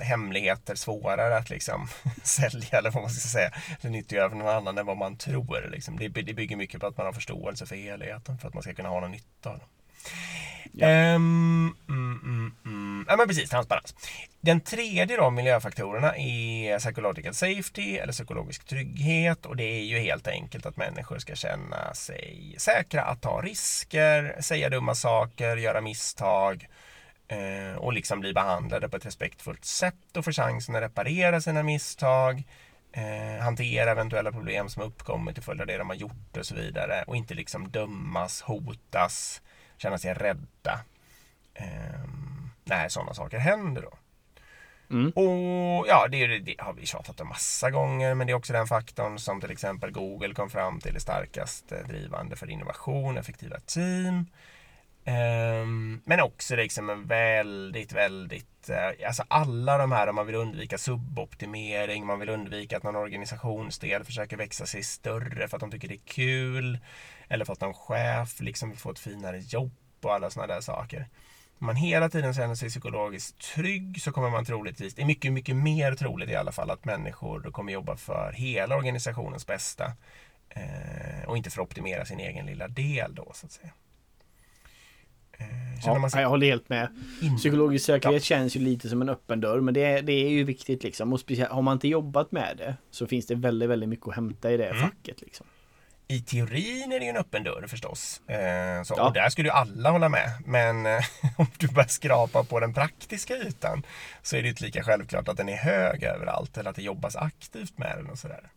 hemligheter 0.00 0.74
svårare 0.74 1.36
att 1.36 1.50
liksom 1.50 1.88
sälja 2.22 2.78
eller 2.78 2.90
vad 2.90 3.02
man 3.02 3.10
ska 3.10 3.28
säga. 3.28 3.50
Eller 3.80 3.90
nyttiggöra 3.90 4.30
för 4.30 4.36
någon 4.36 4.48
annan 4.48 4.78
än 4.78 4.86
vad 4.86 4.96
man 4.96 5.16
tror. 5.16 5.68
Liksom. 5.72 5.98
Det, 5.98 6.08
det 6.08 6.34
bygger 6.34 6.56
mycket 6.56 6.80
på 6.80 6.86
att 6.86 6.96
man 6.96 7.06
har 7.06 7.12
förståelse 7.12 7.66
för 7.66 7.76
helheten 7.76 8.38
för 8.38 8.48
att 8.48 8.54
man 8.54 8.62
ska 8.62 8.74
kunna 8.74 8.88
ha 8.88 9.00
någon 9.00 9.10
nytta 9.10 9.50
av 9.50 9.58
den. 9.58 9.68
Ja. 10.72 11.14
Um, 11.14 11.76
mm, 11.88 12.20
mm, 12.24 12.54
mm. 12.64 13.06
Ja 13.08 13.16
men 13.16 13.28
precis, 13.28 13.50
transparens. 13.50 13.94
Den 14.40 14.60
tredje 14.60 15.16
då, 15.16 15.30
miljöfaktorerna 15.30 16.16
är 16.16 16.78
psychological 16.78 17.34
safety 17.34 17.96
eller 17.96 18.12
psykologisk 18.12 18.64
trygghet 18.64 19.46
och 19.46 19.56
det 19.56 19.64
är 19.64 19.84
ju 19.84 19.98
helt 19.98 20.28
enkelt 20.28 20.66
att 20.66 20.76
människor 20.76 21.18
ska 21.18 21.34
känna 21.34 21.94
sig 21.94 22.54
säkra 22.58 23.02
att 23.02 23.22
ta 23.22 23.40
risker, 23.40 24.36
säga 24.40 24.68
dumma 24.68 24.94
saker, 24.94 25.56
göra 25.56 25.80
misstag 25.80 26.68
eh, 27.28 27.78
och 27.78 27.92
liksom 27.92 28.20
bli 28.20 28.32
behandlade 28.32 28.88
på 28.88 28.96
ett 28.96 29.06
respektfullt 29.06 29.64
sätt 29.64 30.16
och 30.16 30.24
få 30.24 30.32
chansen 30.32 30.74
att 30.74 30.82
reparera 30.82 31.40
sina 31.40 31.62
misstag 31.62 32.42
eh, 32.92 33.42
hantera 33.42 33.90
eventuella 33.90 34.32
problem 34.32 34.68
som 34.68 34.82
uppkommit 34.82 35.34
till 35.34 35.44
följd 35.44 35.60
av 35.60 35.66
det 35.66 35.78
de 35.78 35.88
har 35.88 35.96
gjort 35.96 36.36
och 36.38 36.46
så 36.46 36.54
vidare 36.54 37.04
och 37.06 37.16
inte 37.16 37.34
liksom 37.34 37.70
dömas, 37.70 38.42
hotas 38.42 39.42
känna 39.82 39.98
sig 39.98 40.14
rädda 40.14 40.80
eh, 41.54 42.04
när 42.64 42.88
sådana 42.88 43.14
saker 43.14 43.38
händer. 43.38 43.82
Då. 43.82 43.98
Mm. 44.90 45.10
Och 45.10 45.86
ja, 45.88 46.08
det, 46.10 46.38
det, 46.38 46.54
har 46.58 46.72
vi 46.72 46.86
tjatat 46.86 47.20
om 47.20 47.28
massa 47.28 47.70
gånger, 47.70 48.14
men 48.14 48.26
det 48.26 48.32
är 48.32 48.34
också 48.34 48.52
den 48.52 48.66
faktorn 48.66 49.18
som 49.18 49.40
till 49.40 49.50
exempel 49.50 49.90
Google 49.90 50.34
kom 50.34 50.50
fram 50.50 50.80
till 50.80 50.96
är 50.96 51.00
starkast 51.00 51.72
drivande 51.88 52.36
för 52.36 52.50
innovation, 52.50 53.18
effektiva 53.18 53.60
team. 53.60 54.26
Um, 55.04 56.02
men 56.04 56.20
också 56.20 56.56
liksom 56.56 56.90
en 56.90 57.06
väldigt, 57.06 57.92
väldigt, 57.92 58.70
uh, 58.70 59.06
alltså 59.06 59.24
alla 59.28 59.78
de 59.78 59.92
här, 59.92 60.06
om 60.08 60.14
man 60.14 60.26
vill 60.26 60.34
undvika 60.34 60.78
suboptimering, 60.78 62.06
man 62.06 62.18
vill 62.18 62.28
undvika 62.28 62.76
att 62.76 62.82
någon 62.82 62.96
organisationsdel 62.96 64.04
försöker 64.04 64.36
växa 64.36 64.66
sig 64.66 64.82
större 64.82 65.48
för 65.48 65.56
att 65.56 65.60
de 65.60 65.70
tycker 65.70 65.88
det 65.88 65.94
är 65.94 66.06
kul. 66.06 66.78
Eller 67.32 67.44
för 67.44 67.52
att 67.52 67.60
någon 67.60 67.74
chef 67.74 68.40
liksom 68.40 68.70
vill 68.70 68.78
få 68.78 68.90
ett 68.90 68.98
finare 68.98 69.38
jobb 69.38 69.72
och 70.02 70.14
alla 70.14 70.30
sådana 70.30 70.54
där 70.54 70.60
saker. 70.60 71.08
Om 71.58 71.66
man 71.66 71.76
hela 71.76 72.08
tiden 72.08 72.34
känner 72.34 72.54
sig 72.54 72.68
psykologiskt 72.68 73.54
trygg 73.54 74.02
så 74.02 74.12
kommer 74.12 74.30
man 74.30 74.44
troligtvis, 74.44 74.94
det 74.94 75.02
är 75.02 75.06
mycket, 75.06 75.32
mycket 75.32 75.56
mer 75.56 75.94
troligt 75.94 76.30
i 76.30 76.34
alla 76.34 76.52
fall 76.52 76.70
att 76.70 76.84
människor 76.84 77.50
kommer 77.50 77.72
jobba 77.72 77.96
för 77.96 78.32
hela 78.32 78.76
organisationens 78.76 79.46
bästa. 79.46 79.92
Eh, 80.48 81.28
och 81.28 81.36
inte 81.36 81.50
för 81.50 81.62
att 81.62 81.68
optimera 81.68 82.04
sin 82.04 82.20
egen 82.20 82.46
lilla 82.46 82.68
del 82.68 83.14
då 83.14 83.30
så 83.34 83.46
att 83.46 83.52
säga. 83.52 83.72
Eh, 85.38 85.46
ja, 85.84 86.10
sig... 86.10 86.22
Jag 86.22 86.28
håller 86.28 86.46
helt 86.46 86.68
med. 86.68 86.88
Psykologisk 87.38 87.86
säkerhet 87.86 88.30
ja. 88.30 88.36
känns 88.36 88.56
ju 88.56 88.60
lite 88.60 88.88
som 88.88 89.02
en 89.02 89.08
öppen 89.08 89.40
dörr 89.40 89.60
men 89.60 89.74
det, 89.74 90.00
det 90.00 90.12
är 90.12 90.30
ju 90.30 90.44
viktigt 90.44 90.82
liksom. 90.82 91.12
Och 91.12 91.20
speciellt, 91.20 91.50
har 91.50 91.62
man 91.62 91.72
inte 91.72 91.88
jobbat 91.88 92.32
med 92.32 92.56
det 92.56 92.76
så 92.90 93.06
finns 93.06 93.26
det 93.26 93.34
väldigt, 93.34 93.68
väldigt 93.68 93.88
mycket 93.88 94.08
att 94.08 94.14
hämta 94.14 94.52
i 94.52 94.56
det 94.56 94.68
mm. 94.68 94.82
facket. 94.82 95.20
Liksom. 95.20 95.46
I 96.12 96.20
teorin 96.20 96.92
är 96.92 96.98
det 96.98 97.04
ju 97.04 97.10
en 97.10 97.16
öppen 97.16 97.44
dörr 97.44 97.66
förstås. 97.66 98.20
Eh, 98.28 98.82
så, 98.82 98.94
ja. 98.96 99.06
Och 99.06 99.12
där 99.12 99.28
skulle 99.28 99.48
ju 99.48 99.52
alla 99.52 99.90
hålla 99.90 100.08
med. 100.08 100.30
Men 100.46 100.86
eh, 100.86 101.04
om 101.36 101.46
du 101.58 101.68
börjar 101.68 101.88
skrapa 101.88 102.44
på 102.44 102.60
den 102.60 102.74
praktiska 102.74 103.36
ytan 103.36 103.82
så 104.22 104.36
är 104.36 104.42
det 104.42 104.48
inte 104.48 104.64
lika 104.64 104.82
självklart 104.82 105.28
att 105.28 105.36
den 105.36 105.48
är 105.48 105.56
hög 105.56 106.02
överallt 106.02 106.58
eller 106.58 106.70
att 106.70 106.76
det 106.76 106.82
jobbas 106.82 107.16
aktivt 107.16 107.78
med 107.78 107.96
den 107.96 108.06
och 108.06 108.18
sådär. 108.18 108.50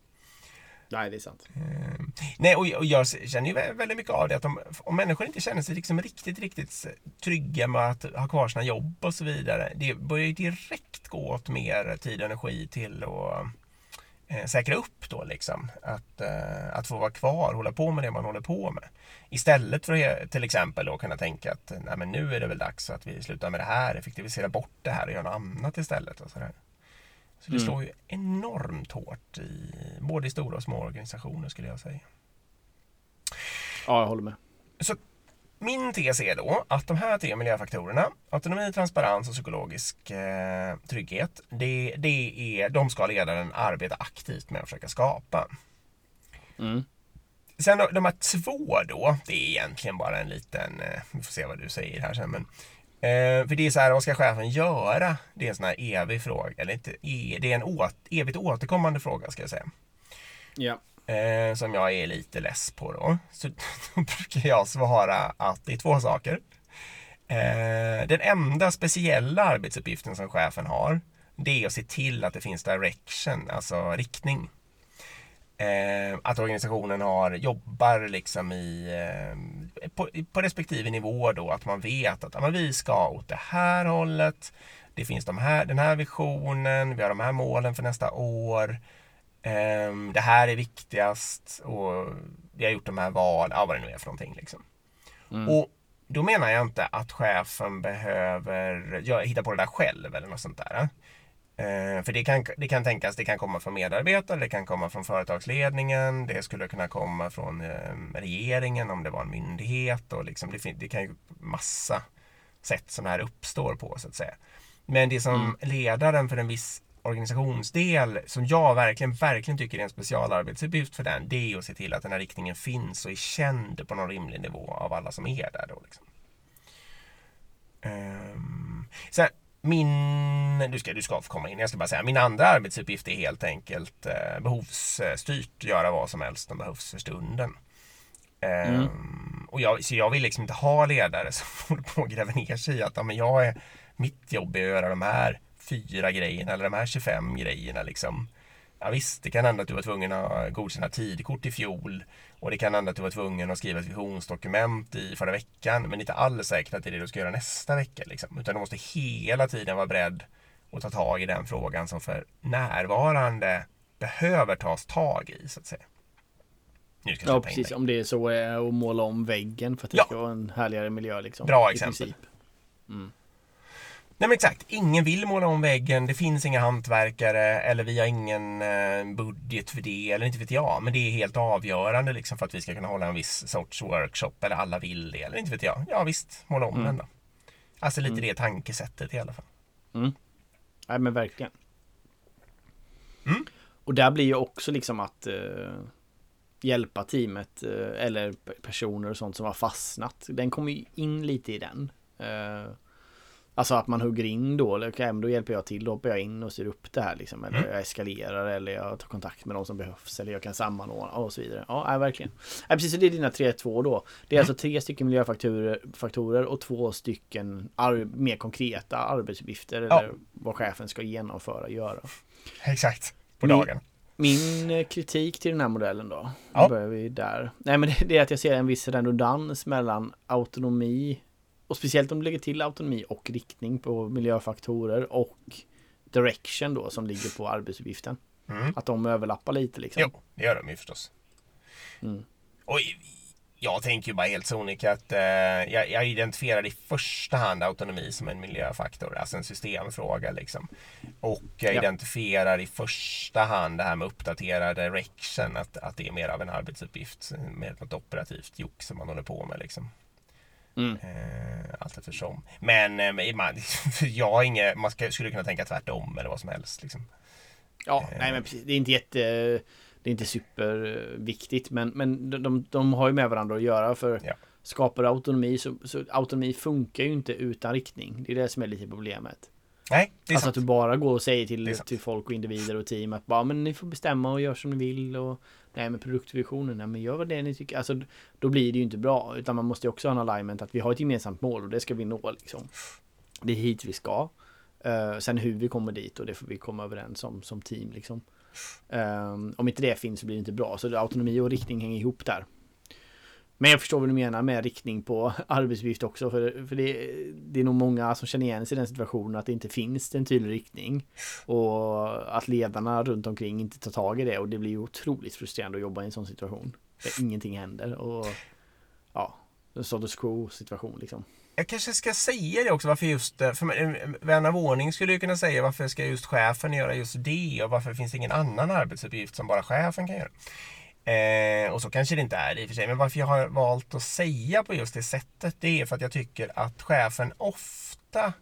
Nej, 0.88 1.10
det 1.10 1.16
är 1.16 1.20
sant. 1.20 1.48
Eh, 1.56 2.04
nej, 2.38 2.56
och, 2.56 2.66
och, 2.72 2.84
jag 2.84 3.06
känner 3.06 3.48
ju 3.48 3.54
väldigt 3.54 3.96
mycket 3.96 4.12
av 4.12 4.28
det 4.28 4.36
att 4.36 4.44
om, 4.44 4.58
om 4.78 4.96
människor 4.96 5.26
inte 5.26 5.40
känner 5.40 5.62
sig 5.62 5.74
liksom 5.74 6.02
riktigt, 6.02 6.38
riktigt 6.38 6.86
trygga 7.24 7.68
med 7.68 7.90
att 7.90 8.02
ha 8.02 8.28
kvar 8.28 8.48
sina 8.48 8.64
jobb 8.64 8.94
och 9.00 9.14
så 9.14 9.24
vidare. 9.24 9.72
Det 9.76 9.94
börjar 9.94 10.26
ju 10.26 10.32
direkt 10.32 11.08
gå 11.08 11.28
åt 11.28 11.48
mer 11.48 11.96
tid 11.96 12.20
och 12.20 12.26
energi 12.26 12.68
till 12.68 13.04
att 13.04 13.46
eh, 14.28 14.44
säkra 14.46 14.74
upp 14.74 15.08
då 15.08 15.24
liksom. 15.24 15.70
Att, 15.82 16.20
eh, 16.20 16.76
att 16.76 16.86
få 16.86 16.98
vara 16.98 17.10
kvar, 17.10 17.54
hålla 17.54 17.72
på 17.72 17.90
med 17.90 18.04
det 18.04 18.10
man 18.10 18.24
håller 18.24 18.40
på 18.40 18.70
med. 18.70 18.84
Istället 19.30 19.86
för 19.86 20.22
att 20.22 20.30
till 20.30 20.44
exempel 20.44 20.86
då 20.86 20.98
kunna 20.98 21.16
tänka 21.16 21.52
att 21.52 21.72
nej, 21.84 21.96
men 21.96 22.12
nu 22.12 22.34
är 22.34 22.40
det 22.40 22.46
väl 22.46 22.58
dags 22.58 22.90
att 22.90 23.06
vi 23.06 23.22
slutar 23.22 23.50
med 23.50 23.60
det 23.60 23.64
här, 23.64 23.94
effektivisera 23.94 24.48
bort 24.48 24.70
det 24.82 24.90
här 24.90 25.06
och 25.06 25.12
göra 25.12 25.22
något 25.22 25.34
annat 25.34 25.78
istället. 25.78 26.20
Och 26.20 26.30
så 26.30 26.38
där. 26.38 26.52
så 27.40 27.50
det 27.50 27.56
mm. 27.56 27.66
slår 27.66 27.82
ju 27.82 27.90
enormt 28.08 28.92
hårt 28.92 29.38
i 29.38 29.74
både 30.00 30.26
i 30.26 30.30
stora 30.30 30.56
och 30.56 30.62
små 30.62 30.76
organisationer 30.76 31.48
skulle 31.48 31.68
jag 31.68 31.80
säga. 31.80 32.00
Ja, 33.86 34.00
jag 34.00 34.06
håller 34.06 34.22
med. 34.22 34.34
Så 34.80 34.96
min 35.58 35.92
tes 35.92 36.20
är 36.20 36.36
då 36.36 36.64
att 36.68 36.86
de 36.86 36.96
här 36.96 37.18
tre 37.18 37.36
miljöfaktorerna, 37.36 38.10
autonomi, 38.30 38.72
transparens 38.72 39.28
och 39.28 39.34
psykologisk 39.34 40.10
eh, 40.10 40.76
trygghet, 40.88 41.40
det, 41.48 41.94
det 41.98 42.60
är, 42.60 42.68
de 42.68 42.90
ska 42.90 43.06
ledaren 43.06 43.52
arbeta 43.54 43.96
aktivt 43.98 44.50
med 44.50 44.62
att 44.62 44.68
försöka 44.68 44.88
skapa. 44.88 45.48
Mm. 46.58 46.84
Sen 47.58 47.78
de 47.92 48.04
här 48.04 48.14
två 48.42 48.82
då, 48.88 49.16
det 49.26 49.32
är 49.32 49.48
egentligen 49.48 49.98
bara 49.98 50.20
en 50.20 50.28
liten, 50.28 50.80
eh, 50.80 51.02
vi 51.10 51.22
får 51.22 51.32
se 51.32 51.46
vad 51.46 51.58
du 51.58 51.68
säger 51.68 52.00
här 52.00 52.14
sen, 52.14 52.30
men 52.30 52.42
eh, 53.00 53.48
för 53.48 53.56
det 53.56 53.66
är 53.66 53.70
så 53.70 53.80
här, 53.80 53.92
vad 53.92 54.02
ska 54.02 54.14
chefen 54.14 54.50
göra? 54.50 55.16
Det 55.34 55.44
är 55.44 55.48
en 55.48 55.54
sån 55.54 55.64
här 55.64 55.76
evig 55.78 56.22
fråga, 56.22 56.54
eller 56.56 56.72
inte, 56.72 56.96
det 57.40 57.52
är 57.52 57.54
en 57.54 57.62
åt, 57.62 57.96
evigt 58.10 58.36
återkommande 58.36 59.00
fråga 59.00 59.30
ska 59.30 59.42
jag 59.42 59.50
säga. 59.50 59.66
Ja 60.56 60.80
eh, 61.06 61.54
som 61.54 61.74
jag 61.74 61.92
är 61.92 62.06
lite 62.06 62.40
less 62.40 62.70
på 62.70 62.92
då. 62.92 63.18
Så 63.32 63.48
då 63.94 64.00
brukar 64.00 64.48
jag 64.48 64.68
svara 64.68 65.34
att 65.36 65.64
det 65.64 65.72
är 65.72 65.76
två 65.76 66.00
saker. 66.00 66.40
Eh, 67.28 68.06
den 68.08 68.20
enda 68.20 68.70
speciella 68.70 69.44
arbetsuppgiften 69.44 70.16
som 70.16 70.28
chefen 70.28 70.66
har 70.66 71.00
det 71.36 71.62
är 71.62 71.66
att 71.66 71.72
se 71.72 71.82
till 71.82 72.24
att 72.24 72.32
det 72.32 72.40
finns 72.40 72.62
direction, 72.62 73.50
alltså 73.50 73.90
riktning. 73.90 74.50
Eh, 75.58 76.18
att 76.22 76.38
organisationen 76.38 77.00
har, 77.00 77.30
jobbar 77.30 78.08
liksom 78.08 78.52
i, 78.52 78.88
eh, 79.82 79.88
på, 79.94 80.08
på 80.32 80.42
respektive 80.42 80.90
nivå 80.90 81.32
då, 81.32 81.50
att 81.50 81.64
man 81.64 81.80
vet 81.80 82.24
att 82.24 82.34
ja, 82.34 82.48
vi 82.48 82.72
ska 82.72 83.08
åt 83.08 83.28
det 83.28 83.38
här 83.40 83.84
hållet. 83.84 84.52
Det 84.94 85.04
finns 85.04 85.24
de 85.24 85.38
här, 85.38 85.64
den 85.64 85.78
här 85.78 85.96
visionen, 85.96 86.96
vi 86.96 87.02
har 87.02 87.08
de 87.08 87.20
här 87.20 87.32
målen 87.32 87.74
för 87.74 87.82
nästa 87.82 88.10
år. 88.10 88.78
Um, 89.46 90.12
det 90.12 90.20
här 90.20 90.48
är 90.48 90.56
viktigast 90.56 91.60
och 91.64 92.06
vi 92.52 92.64
har 92.64 92.72
gjort 92.72 92.86
de 92.86 92.98
här 92.98 93.10
val, 93.10 93.50
ja 93.52 93.66
vad 93.66 93.76
det 93.76 93.80
nu 93.80 93.90
är 93.90 93.98
för 93.98 94.06
någonting. 94.06 94.34
Liksom. 94.36 94.62
Mm. 95.30 95.48
Och 95.48 95.66
då 96.06 96.22
menar 96.22 96.50
jag 96.50 96.62
inte 96.62 96.86
att 96.86 97.12
chefen 97.12 97.82
behöver 97.82 99.02
ja, 99.04 99.20
hitta 99.20 99.42
på 99.42 99.50
det 99.50 99.56
där 99.56 99.66
själv 99.66 100.14
eller 100.14 100.28
något 100.28 100.40
sånt 100.40 100.58
där. 100.58 100.88
Uh, 101.60 102.02
för 102.02 102.12
det 102.12 102.24
kan, 102.24 102.44
det 102.56 102.68
kan 102.68 102.84
tänkas, 102.84 103.16
det 103.16 103.24
kan 103.24 103.38
komma 103.38 103.60
från 103.60 103.74
medarbetare, 103.74 104.40
det 104.40 104.48
kan 104.48 104.66
komma 104.66 104.90
från 104.90 105.04
företagsledningen, 105.04 106.26
det 106.26 106.42
skulle 106.42 106.68
kunna 106.68 106.88
komma 106.88 107.30
från 107.30 107.60
uh, 107.60 108.12
regeringen 108.14 108.90
om 108.90 109.02
det 109.02 109.10
var 109.10 109.22
en 109.22 109.30
myndighet 109.30 110.12
och 110.12 110.24
liksom, 110.24 110.50
det, 110.50 110.72
det 110.72 110.88
kan 110.88 111.02
ju 111.02 111.14
massa 111.40 112.02
sätt 112.62 112.90
som 112.90 113.04
det 113.04 113.10
här 113.10 113.20
uppstår 113.20 113.74
på 113.74 113.94
så 113.98 114.08
att 114.08 114.14
säga. 114.14 114.34
Men 114.86 115.08
det 115.08 115.20
som 115.20 115.34
mm. 115.34 115.56
ledaren 115.60 116.28
för 116.28 116.36
en 116.36 116.48
viss 116.48 116.82
organisationsdel 117.06 118.20
som 118.26 118.46
jag 118.46 118.74
verkligen, 118.74 119.12
verkligen 119.12 119.58
tycker 119.58 119.78
är 119.78 119.82
en 119.82 119.88
specialarbetsuppgift 119.88 120.96
för 120.96 121.04
den. 121.04 121.28
Det 121.28 121.52
är 121.52 121.58
att 121.58 121.64
se 121.64 121.74
till 121.74 121.94
att 121.94 122.02
den 122.02 122.12
här 122.12 122.18
riktningen 122.18 122.54
finns 122.54 123.04
och 123.04 123.10
är 123.10 123.16
känd 123.16 123.88
på 123.88 123.94
någon 123.94 124.08
rimlig 124.08 124.40
nivå 124.40 124.70
av 124.70 124.92
alla 124.92 125.12
som 125.12 125.26
är 125.26 125.50
där. 125.52 125.66
Då, 125.68 125.82
liksom. 125.84 126.04
um, 127.82 128.88
så 129.10 129.26
min, 129.66 130.70
du 130.70 130.78
ska, 130.78 130.92
du 130.92 131.02
ska 131.02 131.22
få 131.22 131.28
komma 131.28 131.50
in, 131.50 131.58
jag 131.58 131.68
ska 131.68 131.78
bara 131.78 131.88
säga, 131.88 132.02
min 132.02 132.16
andra 132.16 132.46
arbetsuppgift 132.46 133.08
är 133.08 133.16
helt 133.16 133.44
enkelt 133.44 134.06
eh, 134.06 134.42
behovsstyrt, 134.42 135.64
göra 135.64 135.90
vad 135.90 136.10
som 136.10 136.20
helst 136.20 136.48
som 136.48 136.58
behövs 136.58 136.90
för 136.90 136.98
stunden. 136.98 137.50
Mm. 138.40 138.80
Um, 138.80 139.48
och 139.48 139.60
jag, 139.60 139.84
så 139.84 139.94
jag 139.94 140.10
vill 140.10 140.22
liksom 140.22 140.42
inte 140.42 140.54
ha 140.54 140.86
ledare 140.86 141.32
som 141.32 141.46
håller 141.68 141.82
på 141.82 142.02
och 142.02 142.08
gräver 142.08 142.32
ner 142.32 142.56
sig 142.56 142.76
i 142.76 142.82
att 142.82 142.96
ja, 142.96 143.02
men 143.02 143.16
jag 143.16 143.46
är, 143.46 143.60
mitt 143.96 144.32
jobb 144.32 144.56
är 144.56 144.60
att 144.60 144.68
göra 144.68 144.88
de 144.88 145.02
här 145.02 145.40
fyra 145.68 146.12
grejerna 146.12 146.52
eller 146.52 146.64
de 146.64 146.72
här 146.72 146.86
25 146.86 147.36
grejerna 147.36 147.82
liksom. 147.82 148.28
Ja, 148.78 148.90
visst, 148.90 149.22
det 149.22 149.30
kan 149.30 149.44
hända 149.44 149.62
att 149.62 149.68
du 149.68 149.74
var 149.74 149.82
tvungen 149.82 150.12
att 150.12 150.52
godkänna 150.52 150.88
tidkort 150.88 151.46
i 151.46 151.52
fjol 151.52 152.04
och 152.40 152.50
det 152.50 152.58
kan 152.58 152.74
hända 152.74 152.90
att 152.90 152.96
du 152.96 153.02
var 153.02 153.10
tvungen 153.10 153.50
att 153.50 153.58
skriva 153.58 153.80
ett 153.80 153.86
visionsdokument 153.86 154.94
i 154.94 155.16
förra 155.16 155.32
veckan 155.32 155.82
men 155.82 156.00
inte 156.00 156.12
alls 156.12 156.48
säkert 156.48 156.74
att 156.74 156.84
det 156.84 156.90
är 156.90 156.92
det 156.92 156.98
du 156.98 157.08
ska 157.08 157.20
göra 157.20 157.30
nästa 157.30 157.76
vecka. 157.76 158.02
Liksom. 158.06 158.38
Utan 158.38 158.54
du 158.54 158.60
måste 158.60 158.76
hela 158.76 159.48
tiden 159.48 159.76
vara 159.76 159.86
beredd 159.86 160.22
att 160.72 160.82
ta 160.82 160.90
tag 160.90 161.22
i 161.22 161.26
den 161.26 161.46
frågan 161.46 161.88
som 161.88 162.00
för 162.00 162.24
närvarande 162.40 163.66
behöver 163.98 164.56
tas 164.56 164.86
tag 164.86 165.30
i 165.30 165.48
så 165.48 165.60
att 165.60 165.66
säga. 165.66 165.82
ja, 167.26 167.40
precis. 167.40 167.72
Om 167.72 167.86
det 167.86 168.00
är 168.00 168.04
så 168.04 168.28
att 168.28 168.74
måla 168.74 169.02
om 169.02 169.24
väggen 169.24 169.76
för 169.76 169.86
att 169.86 169.90
det 169.90 169.96
ja. 169.96 170.04
ska 170.04 170.16
vara 170.16 170.32
en 170.32 170.52
härligare 170.56 170.90
miljö. 170.90 171.20
Liksom, 171.20 171.46
Bra 171.46 171.70
exempel. 171.70 172.14
Mm. 172.88 173.12
Nej 174.18 174.28
men 174.28 174.32
exakt, 174.34 174.64
ingen 174.68 175.04
vill 175.04 175.26
måla 175.26 175.46
om 175.46 175.60
väggen, 175.60 176.06
det 176.06 176.14
finns 176.14 176.44
inga 176.46 176.60
hantverkare 176.60 177.60
eller 177.60 177.84
vi 177.84 177.98
har 177.98 178.06
ingen 178.06 178.62
eh, 178.62 179.14
budget 179.16 179.70
för 179.70 179.80
det 179.82 180.12
eller 180.12 180.26
inte 180.26 180.38
vet 180.38 180.50
jag. 180.50 180.82
Men 180.82 180.92
det 180.92 180.98
är 180.98 181.10
helt 181.10 181.36
avgörande 181.36 182.12
liksom 182.12 182.38
för 182.38 182.46
att 182.46 182.54
vi 182.54 182.60
ska 182.60 182.74
kunna 182.74 182.88
hålla 182.88 183.06
en 183.06 183.14
viss 183.14 183.48
sorts 183.48 183.82
workshop 183.82 184.32
eller 184.40 184.56
alla 184.56 184.78
vill 184.78 185.10
det 185.10 185.22
eller 185.22 185.36
inte 185.38 185.50
vet 185.50 185.62
jag. 185.62 185.84
Ja 185.90 186.04
visst, 186.04 186.44
måla 186.48 186.66
om 186.66 186.74
Mm. 186.74 186.86
den 186.86 186.96
då. 186.96 187.06
Alltså 187.80 188.00
lite 188.00 188.20
det 188.20 188.34
tankesättet 188.34 189.14
i 189.14 189.18
alla 189.18 189.32
fall. 189.32 189.44
Nej 190.88 190.98
men 190.98 191.12
verkligen. 191.14 191.52
Mm. 193.26 193.44
Och 193.84 193.94
där 193.94 194.10
blir 194.10 194.24
ju 194.24 194.34
också 194.34 194.72
liksom 194.72 195.00
att 195.00 195.26
eh, 195.26 195.72
hjälpa 196.60 197.04
teamet 197.04 197.62
eh, 197.62 198.04
eller 198.06 198.32
personer 198.62 199.10
och 199.10 199.16
sånt 199.16 199.36
som 199.36 199.46
har 199.46 199.52
fastnat. 199.54 200.26
Den 200.28 200.50
kommer 200.50 200.72
ju 200.72 200.84
in 200.94 201.26
lite 201.26 201.52
i 201.52 201.58
den. 201.58 201.92
Eh, 202.18 202.70
alltså 203.58 203.74
att 203.74 203.86
man 203.86 204.00
hugger 204.00 204.24
in 204.24 204.56
då, 204.56 204.74
eller 204.76 204.92
men 205.12 205.20
då 205.20 205.28
hjälper 205.28 205.52
jag 205.52 205.66
till, 205.66 205.84
då 205.84 205.90
hoppar 205.92 206.08
jag 206.08 206.20
in 206.20 206.42
och 206.42 206.52
styr 206.52 206.66
upp 206.66 206.92
det 206.92 207.00
här 207.00 207.16
liksom. 207.16 207.44
Eller 207.44 207.58
Mm. 207.58 207.70
jag 207.70 207.80
eskalerar 207.80 208.46
eller 208.46 208.72
jag 208.72 208.98
tar 208.98 209.08
kontakt 209.08 209.44
med 209.44 209.56
de 209.56 209.64
som 209.64 209.76
behövs 209.76 210.20
eller 210.20 210.32
jag 210.32 210.42
kan 210.42 210.54
sammanordna 210.54 211.12
och 211.12 211.32
så 211.32 211.40
vidare. 211.40 211.64
Ja, 211.68 211.84
nej, 211.88 211.98
verkligen. 211.98 212.32
Nej, 212.68 212.76
precis, 212.78 212.92
så 212.92 212.96
det 212.98 213.06
är 213.06 213.10
dina 213.10 213.30
3-2 213.30 213.82
då. 213.82 214.04
Det 214.28 214.36
är 214.36 214.40
alltså 214.40 214.54
tre 214.54 214.80
stycken 214.80 215.06
miljöfaktorer 215.06 215.80
faktorer 215.94 216.44
och 216.44 216.60
två 216.60 216.92
stycken 216.92 217.68
mer 218.14 218.36
konkreta 218.36 218.96
arbetsuppgifter 218.96 219.82
Ja. 219.90 219.98
eller 220.00 220.12
vad 220.32 220.54
chefen 220.54 220.88
ska 220.88 221.02
genomföra, 221.02 221.68
göra. 221.68 222.00
Exakt, 222.64 223.14
på 223.38 223.46
dagen. 223.46 223.78
Min 224.18 224.70
eh, 224.70 224.84
kritik 224.86 225.38
till 225.38 225.50
den 225.50 225.60
här 225.60 225.68
modellen 225.68 226.08
då. 226.08 226.30
Ja. 226.52 226.62
Då 226.62 226.68
börjar 226.68 226.88
vi 226.88 227.08
där. 227.08 227.50
Nej 227.58 227.78
men 227.78 227.88
det, 227.88 228.04
det 228.08 228.16
är 228.18 228.22
att 228.22 228.30
jag 228.30 228.40
ser 228.40 228.52
en 228.54 228.66
viss 228.66 228.88
redundans 228.88 229.66
mellan 229.66 230.12
autonomi 230.26 231.20
och 231.66 231.76
speciellt 231.76 232.12
om 232.12 232.18
du 232.18 232.24
lägger 232.24 232.38
till 232.38 232.62
autonomi 232.62 233.04
och 233.08 233.30
riktning 233.30 233.78
på 233.78 234.08
miljöfaktorer 234.08 235.12
och 235.12 235.38
direction 236.04 236.74
då 236.74 236.90
som 236.90 237.06
ligger 237.06 237.36
på 237.36 237.48
arbetsuppgiften. 237.48 238.16
Mm. 238.48 238.72
Att 238.76 238.86
de 238.86 239.06
överlappar 239.06 239.52
lite 239.52 239.80
liksom. 239.80 240.02
Jo, 240.02 240.22
det 240.34 240.44
gör 240.44 240.54
de 240.54 240.68
ju 240.68 240.76
förstås. 240.76 241.12
Mm. 242.02 242.24
Och 242.64 242.78
jag 243.58 243.82
tänker 243.82 244.08
ju 244.08 244.14
bara 244.14 244.26
helt 244.26 244.46
sonika 244.46 244.92
att 244.92 245.12
eh, 245.12 245.18
jag, 245.18 245.90
jag 245.90 246.06
identifierar 246.08 246.66
i 246.66 246.70
första 246.70 247.36
hand 247.36 247.62
autonomi 247.62 248.12
som 248.12 248.28
en 248.28 248.40
miljöfaktor, 248.40 249.16
alltså 249.16 249.36
en 249.36 249.44
systemfråga 249.44 250.30
liksom. 250.30 250.68
Och 251.20 251.42
jag 251.56 251.74
Ja. 251.74 251.78
identifierar 251.80 252.58
i 252.58 252.66
första 252.66 253.44
hand 253.44 253.78
det 253.78 253.84
här 253.84 253.96
med 253.96 254.06
uppdatera 254.06 254.74
direction, 254.74 255.56
att, 255.56 255.76
att 255.76 255.96
det 255.96 256.08
är 256.08 256.12
mer 256.12 256.28
av 256.28 256.42
en 256.42 256.50
arbetsuppgift, 256.50 257.32
mer 257.56 257.76
något 257.80 257.92
operativt 257.92 258.58
jock 258.58 258.82
som 258.82 258.98
man 258.98 259.08
håller 259.08 259.22
på 259.22 259.46
med 259.46 259.58
liksom. 259.58 259.88
Mm. 260.76 260.96
Eh, 261.02 261.74
allt 261.78 261.98
eftersom. 261.98 262.42
Men 262.60 263.00
eh, 263.00 263.34
man, 263.34 263.54
jag 264.02 264.30
har 264.30 264.42
inget, 264.42 264.78
man 264.78 264.90
ska, 264.90 265.10
skulle 265.10 265.30
kunna 265.30 265.44
tänka 265.44 265.64
tvärtom 265.64 266.18
eller 266.18 266.28
vad 266.28 266.40
som 266.40 266.48
helst 266.48 266.82
liksom. 266.82 267.00
Ja, 267.86 268.08
nej 268.18 268.32
men 268.32 268.42
precis. 268.42 268.62
Det 268.64 268.72
är 268.72 268.76
inte 268.76 268.92
jätte... 268.92 269.18
Det 270.02 270.10
är 270.10 270.12
inte 270.12 270.26
superviktigt 270.26 271.70
men, 271.70 271.88
men 271.88 272.30
de, 272.30 272.42
de, 272.42 272.64
de 272.70 272.92
har 272.92 273.06
ju 273.08 273.12
med 273.12 273.30
varandra 273.30 273.56
att 273.56 273.62
göra 273.62 273.94
för 273.94 274.20
Ja. 274.24 274.34
skapar 274.62 275.02
du 275.02 275.08
autonomi 275.08 275.58
så, 275.58 275.76
så 275.84 276.04
autonomi 276.10 276.52
funkar 276.52 277.04
ju 277.04 277.12
inte 277.12 277.32
utan 277.32 277.72
riktning. 277.72 278.24
Det 278.26 278.32
är 278.32 278.36
det 278.36 278.48
som 278.48 278.62
är 278.62 278.66
lite 278.66 278.86
problemet. 278.86 279.50
Nej, 279.90 280.12
det 280.26 280.32
är 280.32 280.34
alltså 280.36 280.44
sant. 280.44 280.56
att 280.56 280.62
du 280.62 280.66
bara 280.66 280.96
går 280.96 281.12
och 281.12 281.22
säger 281.22 281.46
till, 281.46 281.78
till 281.86 281.98
folk 281.98 282.26
och 282.26 282.32
individer 282.32 282.76
och 282.76 282.86
team 282.86 283.12
att 283.12 283.26
bara 283.26 283.44
men 283.44 283.64
ni 283.64 283.74
får 283.74 283.86
bestämma 283.86 284.32
och 284.32 284.40
gör 284.40 284.54
som 284.54 284.70
ni 284.70 284.76
vill 284.76 285.16
och 285.16 285.42
Nej 285.76 285.90
men 285.90 286.00
produktvisionen, 286.00 286.78
nej 286.78 286.86
men 286.86 287.02
gör 287.02 287.16
vad 287.16 287.28
det 287.28 287.34
är 287.34 287.42
ni 287.42 287.54
tycker. 287.54 287.76
Alltså 287.76 288.00
då 288.38 288.48
blir 288.48 288.72
det 288.72 288.78
ju 288.78 288.84
inte 288.84 288.98
bra 288.98 289.34
utan 289.38 289.56
man 289.56 289.64
måste 289.64 289.86
ju 289.86 289.88
också 289.88 290.08
ha 290.08 290.12
en 290.12 290.28
alignment 290.28 290.62
att 290.62 290.74
vi 290.74 290.80
har 290.80 290.92
ett 290.92 291.00
gemensamt 291.00 291.40
mål 291.40 291.62
och 291.62 291.68
det 291.68 291.80
ska 291.80 291.94
vi 291.94 292.04
nå 292.04 292.30
liksom. 292.30 292.68
Det 293.42 293.52
är 293.52 293.56
hit 293.56 293.84
vi 293.84 293.92
ska. 293.92 294.28
Uh, 294.86 295.18
sen 295.18 295.38
hur 295.38 295.54
vi 295.54 295.68
kommer 295.68 295.92
dit 295.92 296.18
och 296.18 296.26
det 296.26 296.34
får 296.34 296.46
vi 296.46 296.56
komma 296.56 296.84
överens 296.84 297.24
om 297.24 297.42
som 297.42 297.62
team 297.62 297.92
liksom. 297.92 298.20
Um, 298.88 299.54
om 299.56 299.68
inte 299.68 299.82
det 299.82 299.98
finns 299.98 300.20
så 300.20 300.26
blir 300.26 300.36
det 300.36 300.38
inte 300.38 300.52
bra. 300.52 300.78
Så 300.78 300.96
autonomi 300.98 301.40
och 301.40 301.50
riktning 301.50 301.80
hänger 301.80 302.00
ihop 302.00 302.24
där. 302.24 302.44
Men 303.58 303.70
jag 303.70 303.80
förstår 303.80 304.00
vad 304.00 304.08
du 304.08 304.12
menar 304.12 304.42
med 304.42 304.64
riktning 304.64 305.02
på 305.02 305.32
arbetsuppgift 305.46 306.02
också. 306.02 306.30
För, 306.30 306.66
för 306.68 306.76
det, 306.76 306.92
det 307.34 307.60
är 307.60 307.64
nog 307.64 307.74
många 307.74 308.14
som 308.14 308.26
känner 308.26 308.46
igen 308.46 308.66
sig 308.66 308.76
i 308.76 308.78
den 308.78 308.86
situationen 308.86 309.36
att 309.36 309.46
det 309.46 309.52
inte 309.52 309.68
finns 309.68 310.14
en 310.14 310.24
tydlig 310.24 310.50
riktning. 310.50 311.06
Och 311.46 312.36
att 312.36 312.48
ledarna 312.48 313.02
runt 313.02 313.26
omkring 313.26 313.60
inte 313.60 313.78
tar 313.78 313.90
tag 313.90 314.20
i 314.20 314.24
det. 314.24 314.38
Och 314.38 314.48
det 314.48 314.58
blir 314.58 314.76
otroligt 314.76 315.34
frustrerande 315.34 315.78
att 315.78 315.82
jobba 315.82 316.02
i 316.02 316.04
en 316.04 316.12
sån 316.12 316.26
situation. 316.26 316.76
Där 317.02 317.24
ingenting 317.24 317.58
händer. 317.58 317.94
Och 317.94 318.26
ja, 319.12 319.36
en 319.74 319.84
status 319.84 320.16
quo 320.16 320.48
situation 320.48 320.98
liksom. 321.00 321.24
Jag 321.58 321.66
kanske 321.66 321.92
ska 321.92 322.14
säga 322.14 322.64
det 322.64 322.70
också 322.70 322.88
varför 322.88 323.06
just, 323.06 323.40
eh, 323.40 323.52
för 323.52 323.82
eh, 323.82 324.08
vän 324.20 324.46
av 324.46 324.56
ordning 324.56 324.92
skulle 324.92 325.12
ju 325.12 325.18
kunna 325.18 325.36
säga 325.36 325.62
varför 325.62 325.88
ska 325.88 326.06
just 326.06 326.26
chefen 326.26 326.72
göra 326.72 326.94
just 326.94 327.14
det 327.18 327.60
och 327.64 327.70
varför 327.70 327.94
finns 327.94 328.12
det 328.12 328.18
ingen 328.18 328.32
annan 328.32 328.70
arbetsuppgift 328.70 329.36
som 329.36 329.46
bara 329.46 329.62
chefen 329.62 330.06
kan 330.06 330.16
göra. 330.16 330.28
Eh, 331.06 331.72
och 331.72 331.82
så 331.82 331.90
kanske 331.90 332.14
det 332.14 332.20
inte 332.20 332.36
är 332.36 332.58
i 332.58 332.64
och 332.64 332.68
för 332.68 332.74
sig, 332.74 332.86
men 332.86 332.98
varför 332.98 333.18
jag 333.18 333.26
har 333.26 333.48
valt 333.48 333.94
att 333.94 334.02
säga 334.02 334.64
på 334.64 334.74
just 334.74 334.94
det 334.94 335.02
sättet 335.02 335.56
det 335.60 335.80
är 335.80 335.86
för 335.86 335.94
att 335.96 336.00
jag 336.02 336.12
tycker 336.12 336.52
att 336.58 336.82
chefen 336.82 337.32
ofta 337.36 338.32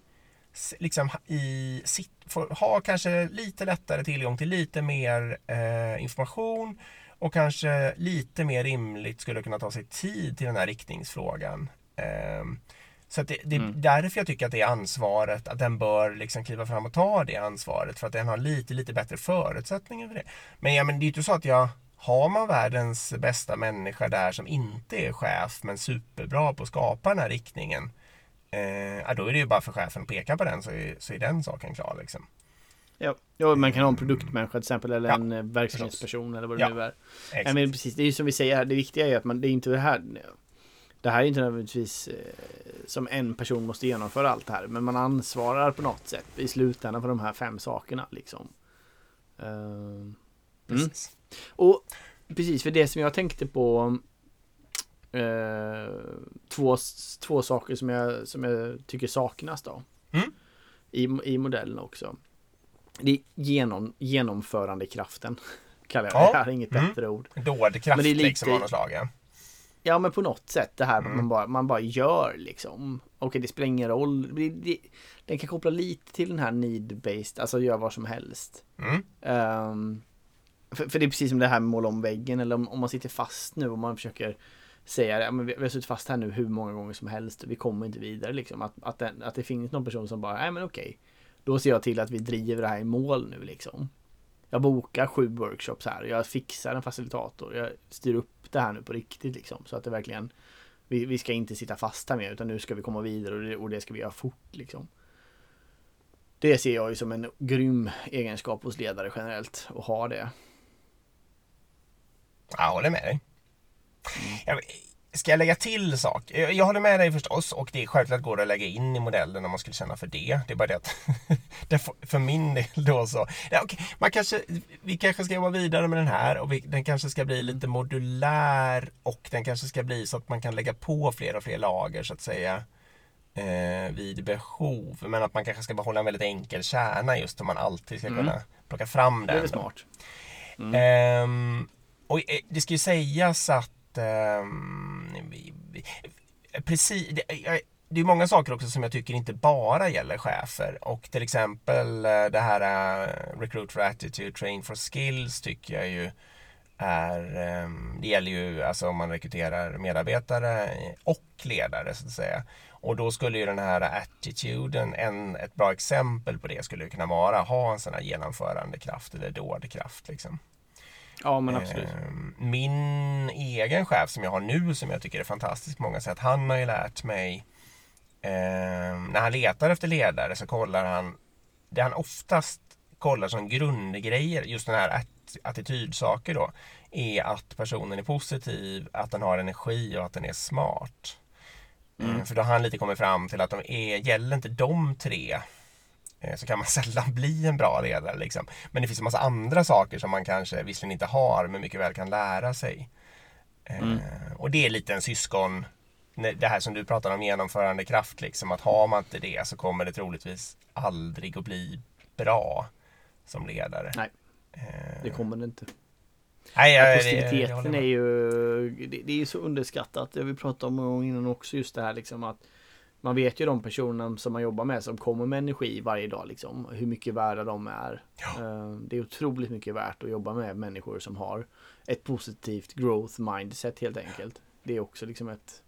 liksom 0.78 1.10
i 1.26 1.82
sitt, 1.84 2.10
får, 2.26 2.48
har 2.50 2.80
kanske 2.80 3.28
lite 3.28 3.64
lättare 3.64 4.04
tillgång 4.04 4.36
till 4.36 4.48
lite 4.48 4.82
mer 4.82 5.38
eh, 5.46 6.02
information 6.02 6.78
och 7.18 7.32
kanske 7.32 7.94
lite 7.96 8.44
mer 8.44 8.64
rimligt 8.64 9.20
skulle 9.20 9.42
kunna 9.42 9.58
ta 9.58 9.70
sig 9.70 9.84
tid 9.84 10.38
till 10.38 10.46
den 10.46 10.56
här 10.56 10.66
riktningsfrågan. 10.66 11.68
Ehm, 11.96 12.60
så 13.08 13.22
det, 13.22 13.36
det 13.44 13.56
är 13.56 13.60
Mm. 13.60 13.80
därför 13.80 14.20
jag 14.20 14.26
tycker 14.26 14.46
att 14.46 14.52
det 14.52 14.60
är 14.60 14.66
ansvaret, 14.66 15.48
att 15.48 15.58
den 15.58 15.78
bör 15.78 16.14
liksom 16.14 16.44
kliva 16.44 16.66
fram 16.66 16.86
och 16.86 16.92
ta 16.92 17.24
det 17.24 17.36
ansvaret 17.36 17.98
för 17.98 18.06
att 18.06 18.12
den 18.12 18.28
har 18.28 18.36
lite, 18.36 18.74
lite 18.74 18.92
bättre 18.92 19.16
förutsättningar 19.16 20.08
för 20.08 20.14
det. 20.14 20.22
Men, 20.58 20.74
ja, 20.74 20.84
men 20.84 20.98
det 20.98 21.02
är 21.02 21.04
ju 21.04 21.10
inte 21.10 21.22
så 21.22 21.32
att 21.32 21.44
jag 21.44 21.68
har 21.96 22.28
man 22.28 22.48
världens 22.48 23.14
bästa 23.18 23.56
människa 23.56 24.08
där 24.08 24.32
som 24.32 24.46
inte 24.46 24.96
är 24.96 25.12
chef 25.12 25.60
men 25.62 25.78
superbra 25.78 26.54
på 26.54 26.62
att 26.62 26.68
skapa 26.68 27.08
den 27.08 27.18
här 27.18 27.28
riktningen. 27.28 27.90
Eh, 28.50 29.14
då 29.16 29.26
är 29.26 29.32
det 29.32 29.38
ju 29.38 29.46
bara 29.46 29.60
för 29.60 29.72
chefen 29.72 30.02
att 30.02 30.08
peka 30.08 30.36
på 30.36 30.44
den 30.44 30.62
så 30.62 30.70
är, 30.70 30.96
så 30.98 31.12
är 31.12 31.18
den 31.18 31.44
saken 31.44 31.74
klar. 31.74 31.96
Liksom. 32.00 32.26
Ja, 32.98 33.14
ja 33.36 33.54
man 33.54 33.72
kan 33.72 33.82
ha 33.82 33.88
en 33.88 33.96
produktmänniska 33.96 34.50
till 34.50 34.58
exempel 34.58 34.92
eller 34.92 35.08
Ja, 35.08 35.14
en 35.14 35.32
eh, 35.32 35.42
verksamhetsperson 35.42 36.34
eller 36.34 36.46
vad 36.46 36.58
det 36.58 36.62
Ja, 36.62 36.68
nu 36.68 36.82
är. 36.82 36.94
Exakt. 37.32 37.54
Men 37.54 37.72
precis, 37.72 37.94
det 37.94 38.02
är 38.02 38.06
ju 38.06 38.12
som 38.12 38.26
vi 38.26 38.32
säger 38.32 38.56
här, 38.56 38.64
det 38.64 38.74
viktiga 38.74 39.06
är 39.06 39.16
att 39.16 39.24
man, 39.24 39.40
det 39.40 39.48
är 39.48 39.50
inte 39.50 39.70
det 39.70 39.78
här 39.78 40.02
Det 41.00 41.10
här 41.10 41.22
är 41.22 41.26
inte 41.26 41.40
nödvändigtvis 41.40 42.08
eh, 42.08 42.14
som 42.86 43.08
en 43.10 43.34
person 43.34 43.66
måste 43.66 43.86
genomföra 43.86 44.30
allt 44.30 44.46
det 44.46 44.52
här 44.52 44.66
Men 44.66 44.84
man 44.84 44.96
ansvarar 44.96 45.70
på 45.70 45.82
något 45.82 46.08
sätt 46.08 46.26
i 46.36 46.48
slutändan 46.48 47.02
för 47.02 47.08
de 47.08 47.20
här 47.20 47.32
fem 47.32 47.58
sakerna 47.58 48.06
liksom 48.10 48.48
Eh, 49.38 49.46
mm. 50.68 50.90
Och 51.48 51.84
precis, 52.36 52.62
för 52.62 52.70
det 52.70 52.88
som 52.88 53.02
jag 53.02 53.14
tänkte 53.14 53.46
på 53.46 53.98
eh, 55.12 55.94
två, 56.48 56.76
två 57.20 57.42
saker 57.42 57.74
som 57.74 57.88
jag, 57.88 58.28
som 58.28 58.44
jag 58.44 58.86
tycker 58.86 59.06
saknas 59.06 59.62
då 59.62 59.82
Mm. 60.12 60.32
i, 60.90 61.08
I 61.34 61.38
modellen 61.38 61.78
också 61.78 62.16
Det 63.00 63.10
är 63.10 63.18
genom, 63.34 63.94
genomförandekraften 63.98 65.40
Kallar 65.86 66.04
jag 66.08 66.14
det, 66.14 66.18
Ja. 66.18 66.30
jag 66.38 66.44
har 66.44 66.50
inget 66.52 66.70
Mm. 66.72 66.86
bättre 66.88 67.08
ord 67.08 67.28
Dådkraft 67.44 67.86
Men 67.86 67.98
det 68.04 68.10
är 68.10 68.14
lite- 68.14 68.28
liksom 68.28 68.52
av 68.52 68.60
något 68.60 68.68
slag. 68.68 68.88
Ja. 68.92 69.08
Ja 69.82 69.98
men 69.98 70.12
på 70.12 70.22
något 70.22 70.48
sätt 70.50 70.70
det 70.76 70.84
här 70.84 70.98
Mm. 70.98 71.16
man, 71.16 71.28
bara, 71.28 71.46
man 71.46 71.66
bara 71.66 71.80
gör 71.80 72.34
liksom. 72.38 73.00
Okej 73.18 73.40
det 73.40 73.48
spelar 73.48 73.66
ingen 73.66 73.88
roll. 73.88 74.34
Det, 74.34 74.48
det, 74.48 74.78
den 75.24 75.38
kan 75.38 75.48
koppla 75.48 75.70
lite 75.70 76.12
till 76.12 76.28
den 76.28 76.38
här 76.38 76.52
need-based, 76.52 77.40
alltså 77.40 77.60
gör 77.60 77.78
vad 77.78 77.92
som 77.92 78.04
helst. 78.04 78.64
Mm. 78.78 79.02
Ehm, 79.20 80.02
för, 80.76 80.88
för 80.88 80.98
det 80.98 81.04
är 81.04 81.10
precis 81.10 81.30
som 81.30 81.38
det 81.38 81.46
här 81.46 81.60
med 81.60 81.68
måla 81.68 81.88
om 81.88 82.02
väggen 82.02 82.40
eller 82.40 82.54
om, 82.54 82.68
om 82.68 82.80
man 82.80 82.88
sitter 82.88 83.08
fast 83.08 83.56
nu 83.56 83.68
och 83.68 83.78
man 83.78 83.96
försöker 83.96 84.36
säga 84.84 85.18
det, 85.18 85.24
ja, 85.24 85.30
men 85.30 85.46
vi, 85.46 85.54
vi 85.54 85.62
har 85.62 85.68
suttit 85.68 85.86
fast 85.86 86.08
här 86.08 86.16
nu 86.16 86.30
hur 86.30 86.48
många 86.48 86.72
gånger 86.72 86.92
som 86.92 87.08
helst 87.08 87.42
och 87.42 87.50
vi 87.50 87.56
kommer 87.56 87.86
inte 87.86 87.98
vidare 87.98 88.32
liksom. 88.32 88.62
Att, 88.62 88.72
att, 88.82 88.98
den, 88.98 89.22
att 89.22 89.34
det 89.34 89.42
finns 89.42 89.72
någon 89.72 89.84
person 89.84 90.08
som 90.08 90.20
bara, 90.20 90.36
nej 90.36 90.50
men 90.50 90.62
okej. 90.62 90.98
Då 91.44 91.58
ser 91.58 91.70
jag 91.70 91.82
till 91.82 92.00
att 92.00 92.10
vi 92.10 92.18
driver 92.18 92.62
det 92.62 92.68
här 92.68 92.78
i 92.78 92.84
mål 92.84 93.30
nu 93.30 93.44
liksom. 93.44 93.88
Jag 94.50 94.62
bokar 94.62 95.06
sju 95.06 95.28
workshops 95.28 95.86
här, 95.86 96.04
jag 96.04 96.26
fixar 96.26 96.74
en 96.74 96.82
facilitator, 96.82 97.54
jag 97.54 97.70
styr 97.88 98.14
upp 98.14 98.52
det 98.52 98.60
här 98.60 98.72
nu 98.72 98.82
på 98.82 98.92
riktigt 98.92 99.34
liksom. 99.34 99.62
Så 99.66 99.76
att 99.76 99.84
det 99.84 99.90
verkligen, 99.90 100.32
vi, 100.88 101.04
vi 101.04 101.18
ska 101.18 101.32
inte 101.32 101.54
sitta 101.54 101.76
fast 101.76 102.10
här 102.10 102.16
mer 102.16 102.32
utan 102.32 102.48
nu 102.48 102.58
ska 102.58 102.74
vi 102.74 102.82
komma 102.82 103.00
vidare 103.00 103.34
och 103.34 103.42
det, 103.42 103.56
och 103.56 103.70
det 103.70 103.80
ska 103.80 103.94
vi 103.94 104.00
göra 104.00 104.10
fort 104.10 104.48
liksom. 104.50 104.88
Det 106.38 106.58
ser 106.58 106.74
jag 106.74 106.90
ju 106.90 106.96
som 106.96 107.12
en 107.12 107.30
grym 107.38 107.90
egenskap 108.06 108.64
hos 108.64 108.78
ledare 108.78 109.12
generellt 109.16 109.68
att 109.76 109.84
ha 109.84 110.08
det. 110.08 110.28
Jag 112.58 112.70
håller 112.70 112.90
med 112.90 113.02
dig. 113.02 113.20
Mm. 114.18 114.38
Jag, 114.46 114.60
ska 115.12 115.30
jag 115.30 115.38
lägga 115.38 115.54
till 115.54 115.98
sak? 115.98 116.22
Jag, 116.26 116.52
jag 116.52 116.64
håller 116.64 116.80
med 116.80 117.00
dig 117.00 117.12
förstås 117.12 117.52
och 117.52 117.70
det 117.72 117.82
är 117.82 117.86
självklart 117.86 118.20
går 118.22 118.36
det 118.36 118.42
att 118.42 118.48
lägga 118.48 118.66
in 118.66 118.96
i 118.96 119.00
modellen 119.00 119.44
om 119.44 119.50
man 119.50 119.58
skulle 119.58 119.74
känna 119.74 119.96
för 119.96 120.06
det. 120.06 120.40
Det 120.46 120.52
är 120.52 120.56
bara 120.56 120.66
det 120.66 120.76
att 120.76 120.94
det 121.68 121.78
får- 121.78 121.96
för 122.06 122.18
min 122.18 122.54
del 122.54 122.64
då 122.74 123.06
så. 123.06 123.26
Ja, 123.50 123.60
okej, 123.64 123.78
man 123.98 124.10
kanske, 124.10 124.40
vi 124.82 124.96
kanske 124.98 125.24
ska 125.24 125.34
jobba 125.34 125.50
vidare 125.50 125.88
med 125.88 125.98
den 125.98 126.08
här 126.08 126.38
och 126.38 126.52
vi, 126.52 126.60
den 126.60 126.84
kanske 126.84 127.10
ska 127.10 127.24
bli 127.24 127.42
lite 127.42 127.66
modulär 127.66 128.90
och 129.02 129.28
den 129.30 129.44
kanske 129.44 129.66
ska 129.66 129.82
bli 129.82 130.06
så 130.06 130.16
att 130.16 130.28
man 130.28 130.40
kan 130.40 130.54
lägga 130.54 130.74
på 130.74 131.12
fler 131.12 131.36
och 131.36 131.42
fler 131.44 131.58
lager 131.58 132.02
så 132.02 132.14
att 132.14 132.20
säga. 132.20 132.64
eh, 133.34 133.92
vid 133.94 134.24
behov. 134.24 134.96
Men 135.00 135.22
att 135.22 135.34
man 135.34 135.44
kanske 135.44 135.62
ska 135.62 135.74
behålla 135.74 136.00
en 136.00 136.04
väldigt 136.06 136.22
enkel 136.22 136.62
kärna 136.64 137.18
just 137.18 137.40
om 137.40 137.46
man 137.46 137.58
alltid 137.58 137.98
ska 137.98 138.08
kunna 138.08 138.40
plocka 138.68 138.86
fram 138.86 139.26
den. 139.26 139.36
Det 139.36 139.42
är 139.42 139.46
smart. 139.46 139.74
Ehm, 140.74 141.68
och 142.06 142.18
eh, 142.18 142.38
det 142.48 142.60
ska 142.60 142.74
ju 142.74 142.78
sägas 142.78 143.50
att 143.50 143.70
Eh, 146.52 146.60
precis, 146.64 147.08
det, 147.08 147.46
eh, 147.46 147.58
det 147.88 148.00
är 148.00 148.04
många 148.04 148.28
saker 148.28 148.52
också 148.52 148.66
som 148.66 148.82
jag 148.82 148.92
tycker 148.92 149.14
inte 149.14 149.32
bara 149.32 149.88
gäller 149.88 150.18
chefer 150.18 150.78
och 150.80 151.10
till 151.10 151.22
exempel 151.22 152.04
eh, 152.04 152.24
det 152.24 152.40
här 152.40 152.60
Recruit 153.40 153.72
for 153.72 153.80
Attitude, 153.80 154.32
Train 154.32 154.62
for 154.62 154.74
Skills 154.74 155.40
tycker 155.40 155.74
jag 155.74 155.88
ju 155.88 156.10
är, 156.78 157.36
ehm, 157.36 157.98
det 158.00 158.08
gäller 158.08 158.30
ju 158.30 158.62
alltså 158.62 158.88
om 158.88 158.96
man 158.96 159.10
rekryterar 159.10 159.78
medarbetare 159.78 160.70
och 161.04 161.24
ledare 161.42 161.94
så 161.94 162.06
att 162.06 162.12
säga. 162.12 162.44
Och 162.70 162.96
då 162.96 163.10
skulle 163.10 163.38
ju 163.38 163.46
den 163.46 163.58
här 163.58 163.80
attituden, 163.80 164.94
en, 164.94 165.36
ett 165.36 165.54
bra 165.54 165.72
exempel 165.72 166.38
på 166.38 166.46
det 166.46 166.64
skulle 166.64 166.88
kunna 166.88 167.06
vara 167.06 167.40
ha 167.40 167.72
en 167.72 167.80
sån 167.80 167.94
här 167.94 168.00
genomförandekraft 168.00 169.14
eller 169.14 169.30
dådkraft. 169.30 170.08
Liksom. 170.08 170.38
Ja 171.24 171.40
men 171.40 171.56
absolut. 171.56 171.88
Ehm, 171.88 172.34
Min 172.38 173.30
egen 173.30 173.86
chef 173.86 174.10
som 174.10 174.24
jag 174.24 174.30
har 174.30 174.40
nu 174.40 174.74
som 174.74 174.90
jag 174.90 175.02
tycker 175.02 175.20
är 175.20 175.24
fantastisk 175.24 175.76
på 175.76 175.82
många 175.82 176.00
sätt. 176.00 176.18
Han 176.18 176.50
har 176.50 176.56
ju 176.56 176.66
lärt 176.66 177.04
mig 177.04 177.44
ehm, 178.22 179.04
när 179.06 179.20
han 179.20 179.32
letar 179.32 179.70
efter 179.70 179.88
ledare 179.88 180.36
så 180.36 180.46
kollar 180.46 180.84
han 180.84 181.16
det 181.70 181.82
han 181.82 181.92
oftast 181.92 182.60
kollar 182.98 183.28
som 183.28 183.48
grundgrejer, 183.48 184.42
just 184.42 184.66
den 184.66 184.74
här 184.74 184.88
att- 184.88 185.36
attitydsaker 185.42 186.34
då, 186.34 186.50
är 186.90 187.22
att 187.22 187.56
personen 187.56 187.98
är 187.98 188.02
positiv, 188.02 188.88
att 188.92 189.10
den 189.10 189.22
har 189.22 189.38
energi 189.38 189.96
och 189.98 190.04
att 190.04 190.12
den 190.12 190.24
är 190.24 190.32
smart. 190.32 191.16
Eh, 192.02 192.24
För 192.24 192.34
då 192.34 192.42
har 192.42 192.52
han 192.52 192.62
lite 192.62 192.78
kommit 192.78 192.98
fram 192.98 193.28
till 193.28 193.40
att 193.40 193.50
de 193.50 193.60
är, 193.64 193.96
gäller 193.96 194.36
inte 194.36 194.48
de 194.48 194.96
tre 194.96 195.38
så 196.36 196.46
kan 196.46 196.58
man 196.58 196.66
sällan 196.68 197.14
bli 197.14 197.46
en 197.46 197.56
bra 197.56 197.80
ledare. 197.80 198.16
Liksom. 198.18 198.46
Men 198.70 198.82
det 198.82 198.88
finns 198.88 198.98
en 199.00 199.04
massa 199.04 199.18
andra 199.18 199.64
saker 199.64 199.98
som 199.98 200.10
man 200.10 200.24
kanske 200.24 200.62
visserligen 200.62 200.92
inte 200.92 201.06
har 201.06 201.46
men 201.48 201.60
mycket 201.60 201.80
väl 201.80 201.94
kan 201.94 202.10
lära 202.10 202.54
sig. 202.54 202.88
Eh, 203.64 203.82
Och 204.38 204.50
det 204.50 204.66
är 204.66 204.70
lite 204.70 204.94
en 204.94 205.02
syskon, 205.02 205.66
det 206.36 206.46
här 206.46 206.60
som 206.60 206.74
du 206.74 206.84
pratar 206.84 207.10
om 207.14 207.22
genomförandekraft, 207.22 208.20
liksom, 208.20 208.52
att 208.52 208.60
har 208.60 208.86
man 208.86 208.98
inte 208.98 209.18
det 209.18 209.46
så 209.46 209.56
kommer 209.56 209.84
det 209.84 209.92
troligtvis 209.92 210.56
aldrig 210.72 211.38
att 211.38 211.44
bli 211.44 211.80
bra 212.16 212.66
som 213.26 213.46
ledare. 213.46 213.92
Nej. 213.96 214.10
Eh, 214.52 215.02
Det 215.02 215.10
kommer 215.10 215.36
det 215.36 215.44
inte. 215.44 215.66
nej, 216.56 216.78
det 216.78 216.96
Positiviteten 216.96 217.74
är 217.74 217.80
ju 217.80 218.70
det, 218.86 219.02
det 219.04 219.12
är 219.12 219.16
ju 219.16 219.26
så 219.26 219.38
underskattat. 219.38 220.12
Det 220.12 220.24
vi 220.24 220.34
pratat 220.34 220.62
om 220.64 221.02
innan 221.02 221.26
också 221.26 221.56
just 221.56 221.74
det 221.74 221.82
här 221.82 221.92
liksom 221.92 222.24
att 222.24 222.36
man 223.04 223.14
vet 223.14 223.40
ju 223.40 223.46
de 223.46 223.62
personerna 223.62 224.16
som 224.16 224.32
man 224.32 224.42
jobbar 224.42 224.64
med 224.64 224.84
som 224.84 224.96
kommer 224.96 225.26
med 225.26 225.38
energi 225.38 225.80
varje 225.80 226.08
dag 226.08 226.26
liksom. 226.28 226.66
Hur 226.72 226.86
mycket 226.86 227.14
värda 227.14 227.44
de 227.44 227.66
är. 227.66 228.04
Eh, 228.38 228.70
Det 228.70 228.96
är 228.96 229.00
otroligt 229.00 229.50
mycket 229.50 229.74
värt 229.74 230.02
att 230.02 230.10
jobba 230.10 230.34
med 230.34 230.56
människor 230.56 230.98
som 230.98 231.16
har 231.16 231.46
ett 231.86 232.04
positivt 232.04 232.74
growth 232.74 233.20
mindset 233.20 233.78
helt 233.78 233.96
enkelt. 233.96 234.42
Det 234.62 234.76
är 234.76 234.80
också 234.80 235.06
liksom 235.06 235.28
ett 235.28 235.62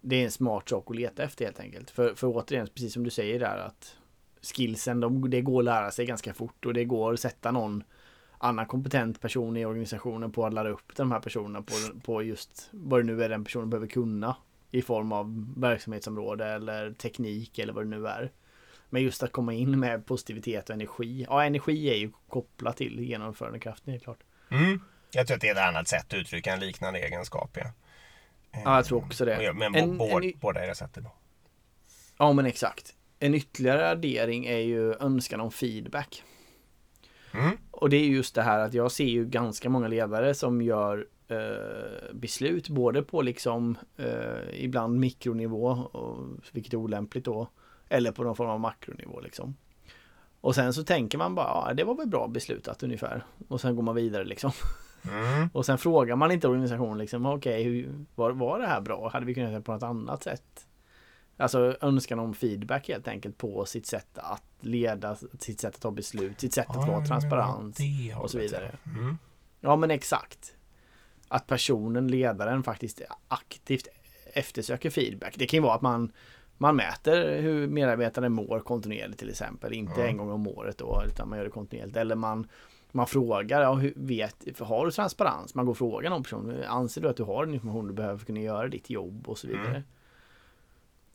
Det 0.00 0.16
är 0.16 0.24
en 0.24 0.30
smart 0.30 0.68
sak 0.68 0.90
att 0.90 0.96
leta 0.96 1.22
efter 1.22 1.44
helt 1.44 1.60
enkelt. 1.60 1.90
För, 1.90 2.14
för 2.14 2.26
återigen, 2.26 2.66
precis 2.74 2.92
som 2.92 3.04
du 3.04 3.10
säger 3.10 3.38
där 3.38 3.58
att 3.58 3.96
skillsen, 4.42 5.00
de, 5.00 5.30
det 5.30 5.40
går 5.40 5.60
att 5.60 5.64
lära 5.64 5.90
sig 5.90 6.06
ganska 6.06 6.34
fort 6.34 6.66
och 6.66 6.74
det 6.74 6.84
går 6.84 7.12
att 7.12 7.20
sätta 7.20 7.50
någon 7.50 7.82
annan 8.38 8.66
kompetent 8.66 9.20
person 9.20 9.56
i 9.56 9.66
organisationen 9.66 10.32
på 10.32 10.46
att 10.46 10.54
ladda 10.54 10.70
upp 10.70 10.96
de 10.96 11.12
här 11.12 11.20
personerna 11.20 11.62
på, 11.62 12.00
på 12.00 12.22
just 12.22 12.68
vad 12.72 13.00
det 13.00 13.04
nu 13.04 13.24
är 13.24 13.28
den 13.28 13.44
personen 13.44 13.70
behöver 13.70 13.86
kunna 13.86 14.36
i 14.70 14.82
form 14.82 15.12
av 15.12 15.54
verksamhetsområde 15.56 16.46
eller 16.46 16.92
teknik 16.92 17.58
eller 17.58 17.72
vad 17.72 17.84
det 17.84 17.88
nu 17.98 18.06
är. 18.06 18.32
Men 18.90 19.02
just 19.02 19.22
att 19.22 19.32
komma 19.32 19.52
in 19.54 19.80
med 19.80 20.06
positivitet 20.06 20.68
och 20.68 20.74
energi. 20.74 21.26
Ja, 21.28 21.44
energi 21.44 21.90
är 21.90 21.96
ju 21.96 22.10
kopplat 22.28 22.76
till 22.76 23.00
genomförandekraften 23.00 23.92
helt 23.92 24.04
klart. 24.04 24.18
Mm. 24.50 24.80
Jag 25.12 25.26
tror 25.26 25.34
att 25.34 25.40
det 25.40 25.48
är 25.48 25.52
ett 25.52 25.68
annat 25.68 25.88
sätt 25.88 26.06
att 26.06 26.14
uttrycka 26.14 26.52
en 26.52 26.60
liknande 26.60 26.98
egenskap. 27.00 27.50
Ja. 27.60 27.66
Ja, 28.64 28.76
jag 28.76 28.84
tror 28.84 28.98
också 29.04 29.24
det. 29.24 29.52
Men 29.54 29.74
En- 29.74 29.98
båda, 29.98 30.26
en- 30.26 30.32
båda 30.40 30.64
era 30.66 30.74
sätt. 30.74 30.90
Då. 30.94 31.12
Ja, 32.18 32.32
men 32.32 32.46
exakt. 32.46 32.94
En 33.18 33.34
ytterligare 33.34 33.90
addering 33.90 34.46
är 34.46 34.58
ju 34.58 34.94
önskan 34.94 35.40
om 35.40 35.50
feedback. 35.50 36.22
Mm. 37.34 37.56
Och 37.70 37.90
det 37.90 37.96
är 37.96 38.04
just 38.06 38.34
det 38.34 38.42
här 38.42 38.58
att 38.58 38.74
jag 38.74 38.92
ser 38.92 39.04
ju 39.04 39.26
ganska 39.26 39.68
många 39.70 39.88
ledare 39.88 40.34
som 40.34 40.62
gör 40.62 41.06
eh, 41.30 42.14
beslut 42.14 42.68
både 42.68 43.02
på 43.02 43.22
liksom 43.22 43.78
eh, 43.96 44.64
ibland 44.64 44.98
mikronivå, 45.00 45.66
och, 45.68 46.26
vilket 46.52 46.72
är 46.72 46.76
olämpligt 46.76 47.24
då, 47.24 47.48
eller 47.88 48.12
på 48.12 48.22
någon 48.22 48.36
form 48.36 48.50
av 48.50 48.60
makronivå 48.60 49.20
liksom. 49.20 49.56
Och 50.40 50.54
sen 50.54 50.72
så 50.72 50.84
tänker 50.84 51.18
man 51.18 51.34
bara, 51.34 51.46
ja, 51.68 51.74
det 51.74 51.84
var 51.84 51.94
väl 51.94 52.08
bra 52.08 52.28
beslutat 52.28 52.82
ungefär. 52.82 53.24
Och 53.48 53.60
sen 53.60 53.76
går 53.76 53.82
man 53.82 53.94
vidare 53.94 54.24
liksom. 54.24 54.52
Mm. 55.10 55.48
Och 55.52 55.66
sen 55.66 55.78
frågar 55.78 56.16
man 56.16 56.32
inte 56.32 56.48
organisationen 56.48 56.98
liksom, 56.98 57.26
okej, 57.26 57.62
hur 57.62 57.94
var, 58.14 58.30
var 58.30 58.58
det 58.58 58.66
här 58.66 58.80
bra? 58.80 59.08
Hade 59.08 59.26
vi 59.26 59.34
kunnat 59.34 59.50
göra 59.50 59.62
på 59.62 59.72
något 59.72 59.82
annat 59.82 60.22
sätt? 60.22 60.66
Alltså 61.36 61.76
önskan 61.80 62.18
om 62.18 62.34
feedback 62.34 62.88
helt 62.88 63.08
enkelt 63.08 63.38
på 63.38 63.64
sitt 63.64 63.86
sätt 63.86 64.18
att 64.18 64.44
leda, 64.60 65.16
sitt 65.38 65.60
sätt 65.60 65.74
att 65.74 65.80
ta 65.80 65.90
beslut, 65.90 66.40
sitt 66.40 66.54
sätt 66.54 66.66
att 66.68 66.76
Ja, 66.76 66.92
vara 66.92 67.06
transparent 67.06 67.78
och 68.16 68.30
så 68.30 68.38
vidare. 68.38 68.76
Mm. 68.84 69.18
Ja 69.60 69.76
men 69.76 69.90
exakt. 69.90 70.54
Att 71.32 71.46
personen, 71.46 72.08
ledaren 72.08 72.62
faktiskt 72.62 73.02
aktivt 73.28 73.88
eftersöker 74.32 74.90
feedback. 74.90 75.34
Det 75.38 75.46
kan 75.46 75.56
ju 75.56 75.62
vara 75.62 75.74
att 75.74 75.82
man 75.82 76.12
man 76.58 76.76
mäter 76.76 77.40
hur 77.40 77.66
medarbetaren 77.66 78.32
mår 78.32 78.60
kontinuerligt 78.60 79.18
till 79.18 79.30
exempel. 79.30 79.72
Inte 79.72 80.00
Ja. 80.00 80.06
en 80.06 80.16
gång 80.16 80.30
om 80.30 80.48
året 80.48 80.78
då, 80.78 81.02
utan 81.06 81.28
man 81.28 81.38
gör 81.38 81.44
det 81.44 81.50
kontinuerligt. 81.50 81.96
Eller 81.96 82.14
man, 82.14 82.46
man 82.92 83.06
frågar, 83.06 83.62
ja, 83.62 83.74
hur, 83.74 83.92
vet, 83.96 84.58
har 84.60 84.86
du 84.86 84.92
transparens? 84.92 85.54
Man 85.54 85.64
går 85.64 85.70
och 85.72 85.78
frågar 85.78 86.10
någon 86.10 86.22
person, 86.22 86.54
anser 86.68 87.00
du 87.00 87.08
att 87.08 87.16
du 87.16 87.22
har 87.22 87.44
den 87.44 87.54
information 87.54 87.86
du 87.86 87.92
behöver 87.94 88.16
för 88.16 88.22
att 88.22 88.26
kunna 88.26 88.40
göra 88.40 88.68
ditt 88.68 88.90
jobb 88.90 89.28
och 89.28 89.38
så 89.38 89.46
vidare. 89.46 89.68
Mm. 89.68 89.82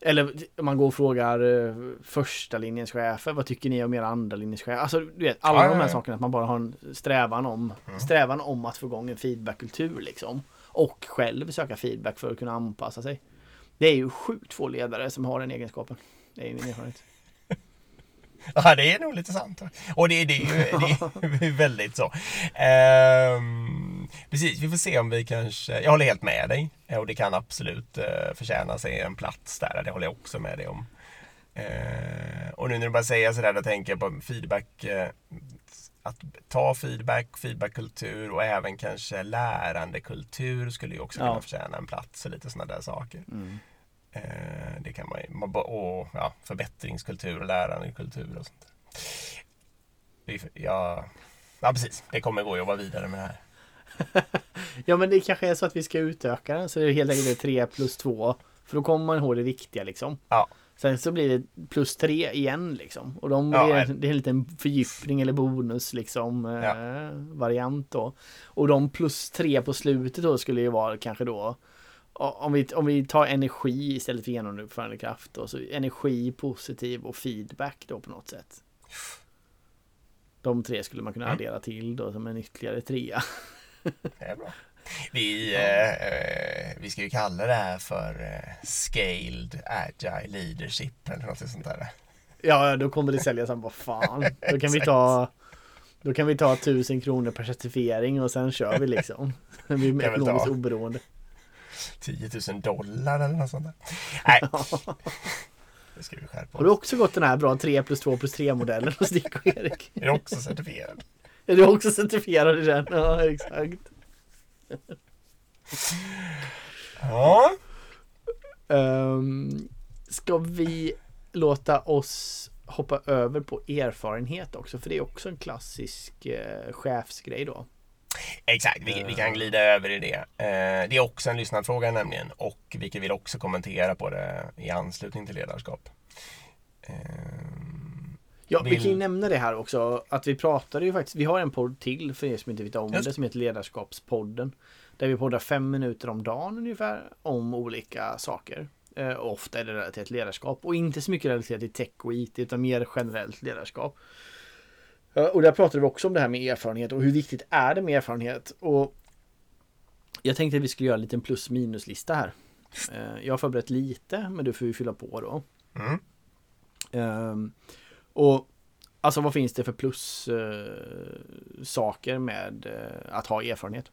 Eller 0.01 0.33
man 0.61 0.77
går 0.77 0.87
och 0.87 0.93
frågar 0.93 1.67
eh, 1.67 1.75
första 2.03 2.57
linjens 2.57 2.91
chefer, 2.91 3.33
vad 3.33 3.45
tycker 3.45 3.69
ni 3.69 3.83
om 3.83 3.93
era 3.93 4.07
andra 4.07 4.37
linjens 4.37 4.61
chefer? 4.61 4.77
Alltså 4.81 4.99
du 4.99 5.23
vet, 5.25 5.37
alla 5.41 5.63
Ja, 5.63 5.69
de 5.69 5.75
här 5.75 5.81
ja. 5.81 5.87
sakerna, 5.89 6.15
att 6.15 6.21
man 6.21 6.31
bara 6.31 6.45
har 6.45 6.55
en 6.55 6.75
strävan 6.93 7.45
om, 7.45 7.73
Mm. 7.87 7.99
strävan 7.99 8.41
om 8.41 8.65
att 8.65 8.77
få 8.77 8.85
igång 8.85 9.09
en 9.09 9.17
feedbackkultur 9.17 10.01
liksom. 10.01 10.43
Och 10.67 11.05
själv 11.09 11.51
söka 11.51 11.75
feedback 11.75 12.19
för 12.19 12.31
att 12.31 12.39
kunna 12.39 12.51
anpassa 12.51 13.01
sig. 13.01 13.19
Det 13.77 13.87
är 13.87 13.95
ju 13.95 14.09
sjukt 14.09 14.53
få 14.53 14.67
ledare 14.67 15.09
som 15.09 15.25
har 15.25 15.39
den 15.39 15.51
egenskapen. 15.51 15.95
Det 16.35 16.49
är 16.49 16.53
min 16.53 16.63
erfarenhet. 16.69 17.03
Ja, 18.55 18.75
det 18.75 18.91
är 18.91 18.99
nog 18.99 19.13
lite 19.15 19.33
sant. 19.33 19.61
Och 19.95 20.09
det, 20.09 20.25
det, 20.25 20.33
är, 20.33 20.39
ju, 20.39 20.47
det 21.21 21.35
är 21.37 21.43
ju 21.43 21.51
väldigt 21.57 21.95
så. 21.95 22.11
Ehm, 22.53 23.94
precis, 24.35 24.59
vi 24.59 24.69
får 24.69 24.77
se 24.77 24.99
om 24.99 25.09
vi 25.09 25.25
kanske... 25.25 25.81
Jag 25.81 25.91
håller 25.91 26.05
helt 26.05 26.21
med 26.21 26.49
dig. 26.49 26.69
Eh, 26.87 26.97
Och 26.97 27.07
det 27.07 27.15
kan 27.15 27.33
absolut 27.33 27.97
uh, 27.97 28.33
förtjäna 28.35 28.77
sig 28.77 28.99
en 28.99 29.15
plats 29.15 29.59
där. 29.59 29.81
Det 29.85 29.91
håller 29.91 30.05
jag 30.05 30.13
också 30.13 30.39
med 30.39 30.57
dig 30.57 30.67
om. 30.67 30.85
Eh, 31.53 32.49
och 32.53 32.69
nu 32.69 32.77
när 32.77 32.85
du 32.85 32.91
bara 32.91 33.03
säger 33.03 33.33
sådär, 33.33 33.53
då 33.53 33.63
tänker 33.63 33.91
jag 33.91 33.99
på 33.99 34.21
feedback. 34.21 34.83
eh, 34.83 35.09
att 36.03 36.19
ta 36.47 36.75
feedback, 36.75 37.37
feedbackkultur 37.37 38.31
och 38.31 38.43
även 38.43 38.77
kanske 38.77 39.23
lärandekultur 39.23 40.69
skulle 40.69 40.95
ju 40.95 41.01
också 41.01 41.19
Ja. 41.19 41.25
kunna 41.27 41.41
förtjäna 41.41 41.77
en 41.77 41.85
plats 41.87 42.25
och 42.25 42.31
lite 42.31 42.49
sådana 42.49 42.73
där 42.73 42.81
saker. 42.81 43.23
Mm. 43.31 43.57
Eh, 44.11 44.81
det 44.81 44.93
kan 44.93 45.09
man 45.09 45.19
ju, 45.19 45.35
och 45.59 46.07
ja, 46.13 46.33
förbättringskultur 46.43 47.39
och 47.39 47.45
lärandekultur 47.45 48.37
och 48.37 48.45
sånt. 48.45 48.67
där. 50.25 50.39
Ja, 50.53 51.05
ja, 51.59 51.71
precis. 51.73 52.03
Det 52.11 52.21
kommer 52.21 52.43
gå 52.43 52.51
att 52.51 52.57
jobba 52.57 52.75
vidare 52.75 53.07
med 53.07 53.19
det 53.19 53.23
här. 53.25 53.35
Ja 54.85 54.97
men 54.97 55.09
det 55.09 55.19
kanske 55.19 55.47
är 55.47 55.55
så 55.55 55.65
att 55.65 55.75
vi 55.75 55.83
ska 55.83 55.99
utöka 55.99 56.57
den 56.57 56.69
så 56.69 56.79
det 56.79 56.85
är 56.85 56.91
helt 56.93 57.09
enkelt 57.11 57.27
det 57.27 57.35
3 57.35 57.65
plus 57.65 57.97
2. 57.97 58.35
För 58.65 58.75
då 58.75 58.83
kommer 58.83 59.05
man 59.05 59.17
ihåg 59.17 59.35
det 59.35 59.43
viktiga 59.43 59.83
liksom. 59.83 60.17
Ja. 60.29 60.47
Sen 60.77 60.97
så 60.97 61.11
blir 61.11 61.29
det 61.39 61.67
plus 61.69 61.95
3 61.95 62.31
igen 62.31 62.73
liksom. 62.73 63.17
Och 63.17 63.29
de, 63.29 63.53
Ja, 63.53 63.67
det, 63.67 63.73
är, 63.73 63.85
det 63.85 64.07
är 64.07 64.11
en 64.11 64.17
liten 64.17 64.45
fördjupning 64.59 65.21
eller 65.21 65.33
bonus 65.33 65.93
liksom. 65.93 66.45
Ja. 66.45 66.95
Eh, 66.95 67.09
variant 67.13 67.91
då. 67.91 68.13
Och 68.43 68.67
de 68.67 68.89
plus 68.89 69.29
3 69.31 69.61
på 69.61 69.73
slutet 69.73 70.23
då 70.23 70.37
skulle 70.37 70.61
ju 70.61 70.69
vara 70.69 70.97
kanske 70.97 71.25
då 71.25 71.55
om 72.17 72.53
vi, 72.53 72.65
om 72.75 72.85
vi 72.85 73.05
tar 73.05 73.25
energi 73.25 73.95
istället 73.95 74.25
för 74.25 74.31
genomförandekraft 74.31 75.33
då, 75.33 75.47
så 75.47 75.57
energi, 75.71 76.31
positiv 76.31 77.05
och 77.05 77.15
feedback 77.15 77.85
då 77.87 77.99
på 77.99 78.09
något 78.09 78.27
sätt. 78.27 78.63
De 80.41 80.63
tre 80.63 80.83
skulle 80.83 81.01
man 81.01 81.13
kunna 81.13 81.25
Mm. 81.25 81.35
addera 81.35 81.59
till 81.59 81.95
då 81.95 82.11
som 82.11 82.27
en 82.27 82.37
ytterligare 82.37 82.81
trea. 82.81 83.23
Det 84.01 84.25
är 84.25 84.35
bra. 84.35 84.53
Vi, 85.11 85.55
eh, 85.55 85.89
eh, 85.89 86.77
vi 86.79 86.89
ska 86.89 87.01
ju 87.01 87.09
kalla 87.09 87.45
det 87.45 87.53
här 87.53 87.77
för 87.77 88.21
eh, 88.21 88.67
Scaled 88.67 89.61
Agile 89.65 90.27
Leadership 90.27 91.09
eller 91.09 91.25
något 91.25 91.37
sånt 91.37 91.63
där. 91.63 91.87
Ja, 92.41 92.77
då 92.77 92.89
kommer 92.89 93.11
det 93.11 93.19
säljas 93.19 93.47
som 93.47 93.61
vad 93.61 93.73
fan. 93.73 94.21
Då 94.51 94.59
kan 94.59 94.71
vi 94.71 94.81
ta 94.81 95.31
Då 96.01 96.13
kan 96.13 96.27
vi 96.27 96.37
ta 96.37 96.55
tusen 96.55 97.01
kronor 97.01 97.31
per 97.31 97.43
certifiering 97.43 98.21
och 98.21 98.31
sen 98.31 98.51
kör 98.51 98.79
vi 98.79 98.87
liksom. 98.87 99.33
Vi 99.67 99.89
är 99.89 100.03
ekonomiskt 100.03 100.47
oberoende. 100.47 100.99
10 101.99 102.29
000 102.49 102.61
dollar 102.61 103.19
eller 103.19 103.35
något 103.35 103.49
sånt 103.49 103.65
där. 103.65 103.73
Nej. 104.27 104.41
Det 105.95 106.03
ska 106.03 106.15
vi 106.21 106.27
skärpa 106.27 106.57
Har 106.57 106.65
du 106.65 106.71
också 106.71 106.97
gått 106.97 107.13
den 107.13 107.23
här 107.23 107.37
bra 107.37 107.57
3 107.57 107.83
plus 107.83 107.99
2 107.99 108.17
plus 108.17 108.31
3 108.31 108.53
modellen 108.53 108.93
hos 108.99 109.09
Dick 109.09 109.35
och 109.35 109.47
Erik? 109.47 109.91
Är 109.93 110.01
du 110.01 110.09
också 110.09 110.35
certifierad? 110.35 111.03
Är 111.45 111.55
du 111.55 111.65
också 111.65 111.91
certifierad 111.91 112.59
i 112.59 112.65
den? 112.65 112.87
Ja, 112.89 113.29
exakt. 113.29 113.79
Ja. 117.01 117.51
Um, 118.67 119.69
ska 120.09 120.37
vi 120.37 120.93
låta 121.31 121.79
oss 121.79 122.51
hoppa 122.65 123.01
över 123.05 123.41
på 123.41 123.61
erfarenhet 123.67 124.55
också? 124.55 124.79
För 124.79 124.89
det 124.89 124.97
är 124.97 125.01
också 125.01 125.29
en 125.29 125.37
klassisk 125.37 126.25
eh, 126.25 126.71
chefsgrej 126.71 127.45
då. 127.45 127.65
Exakt, 128.45 128.81
vi, 128.85 129.03
vi 129.07 129.13
kan 129.13 129.33
glida 129.33 129.59
över 129.59 129.89
i 129.89 129.99
det. 129.99 130.15
Eh, 130.15 130.89
det 130.89 130.95
är 130.95 130.99
också 130.99 131.29
en 131.29 131.37
lyssnarfråga 131.37 131.91
nämligen 131.91 132.31
och 132.37 132.75
vi 132.79 132.99
vill 132.99 133.11
också 133.11 133.37
kommentera 133.37 133.95
på 133.95 134.09
det 134.09 134.51
i 134.57 134.69
anslutning 134.69 135.25
till 135.25 135.35
ledarskap. 135.35 135.89
Eh, 136.81 137.64
Ja, 138.47 138.61
vi 138.63 138.75
kan 138.75 138.91
ju 138.91 138.95
nämna 138.95 139.29
det 139.29 139.37
här 139.37 139.55
också 139.55 140.03
att 140.09 140.27
vi 140.27 140.35
pratade 140.35 140.85
ju 140.85 140.93
faktiskt, 140.93 141.15
vi 141.15 141.23
har 141.23 141.39
en 141.39 141.51
podd 141.51 141.79
till 141.79 142.13
för 142.13 142.27
er 142.27 142.37
som 142.37 142.49
inte 142.49 142.63
vet 142.63 142.75
om 142.75 142.93
Just. 142.93 143.05
det 143.05 143.13
som 143.13 143.23
heter 143.23 143.39
Ledarskapspodden. 143.39 144.51
Där 144.97 145.07
vi 145.07 145.17
poddar 145.17 145.39
fem 145.39 145.71
minuter 145.71 146.09
om 146.09 146.23
dagen 146.23 146.57
ungefär 146.57 147.13
om 147.21 147.53
olika 147.53 148.17
saker. 148.17 148.69
Eh, 148.95 149.19
ofta 149.19 149.59
är 149.59 149.65
det 149.65 149.73
relaterat 149.73 150.07
till 150.07 150.15
ledarskap 150.15 150.59
och 150.65 150.75
inte 150.75 151.01
så 151.01 151.11
mycket 151.11 151.31
relaterat 151.31 151.59
till 151.59 151.73
tech 151.73 151.89
och 151.97 152.13
IT 152.13 152.39
utan 152.39 152.61
mer 152.61 152.87
generellt 152.95 153.41
ledarskap. 153.41 153.97
Eh, 155.13 155.25
och 155.25 155.41
där 155.41 155.51
pratade 155.51 155.81
vi 155.81 155.87
också 155.87 156.07
om 156.07 156.13
det 156.13 156.19
här 156.19 156.27
med 156.27 156.51
erfarenhet 156.51 156.91
och 156.91 157.03
hur 157.03 157.11
viktigt 157.11 157.45
är 157.49 157.75
det 157.75 157.81
med 157.81 157.97
erfarenhet. 157.97 158.53
Och 158.59 158.95
jag 160.21 160.35
tänkte 160.35 160.57
att 160.57 160.63
vi 160.63 160.67
skulle 160.67 160.87
göra 160.87 160.95
en 160.95 161.01
liten 161.01 161.21
plus 161.21 161.49
minus 161.49 161.87
lista 161.87 162.13
här. 162.13 162.33
Eh, 162.91 163.25
jag 163.25 163.33
har 163.33 163.37
förberett 163.37 163.69
lite 163.69 164.29
men 164.29 164.45
du 164.45 164.53
får 164.53 164.67
ju 164.67 164.73
fylla 164.73 164.93
på 164.93 165.21
då. 165.21 165.43
mm. 165.81 165.99
Ehm, 166.91 167.53
och 168.15 168.47
alltså 169.01 169.21
vad 169.21 169.33
finns 169.33 169.53
det 169.53 169.63
för 169.63 169.71
plus 169.71 170.27
eh, 170.27 171.63
saker 171.63 172.19
med 172.19 172.65
eh, 172.65 173.15
att 173.17 173.27
ha 173.27 173.43
erfarenhet? 173.43 173.91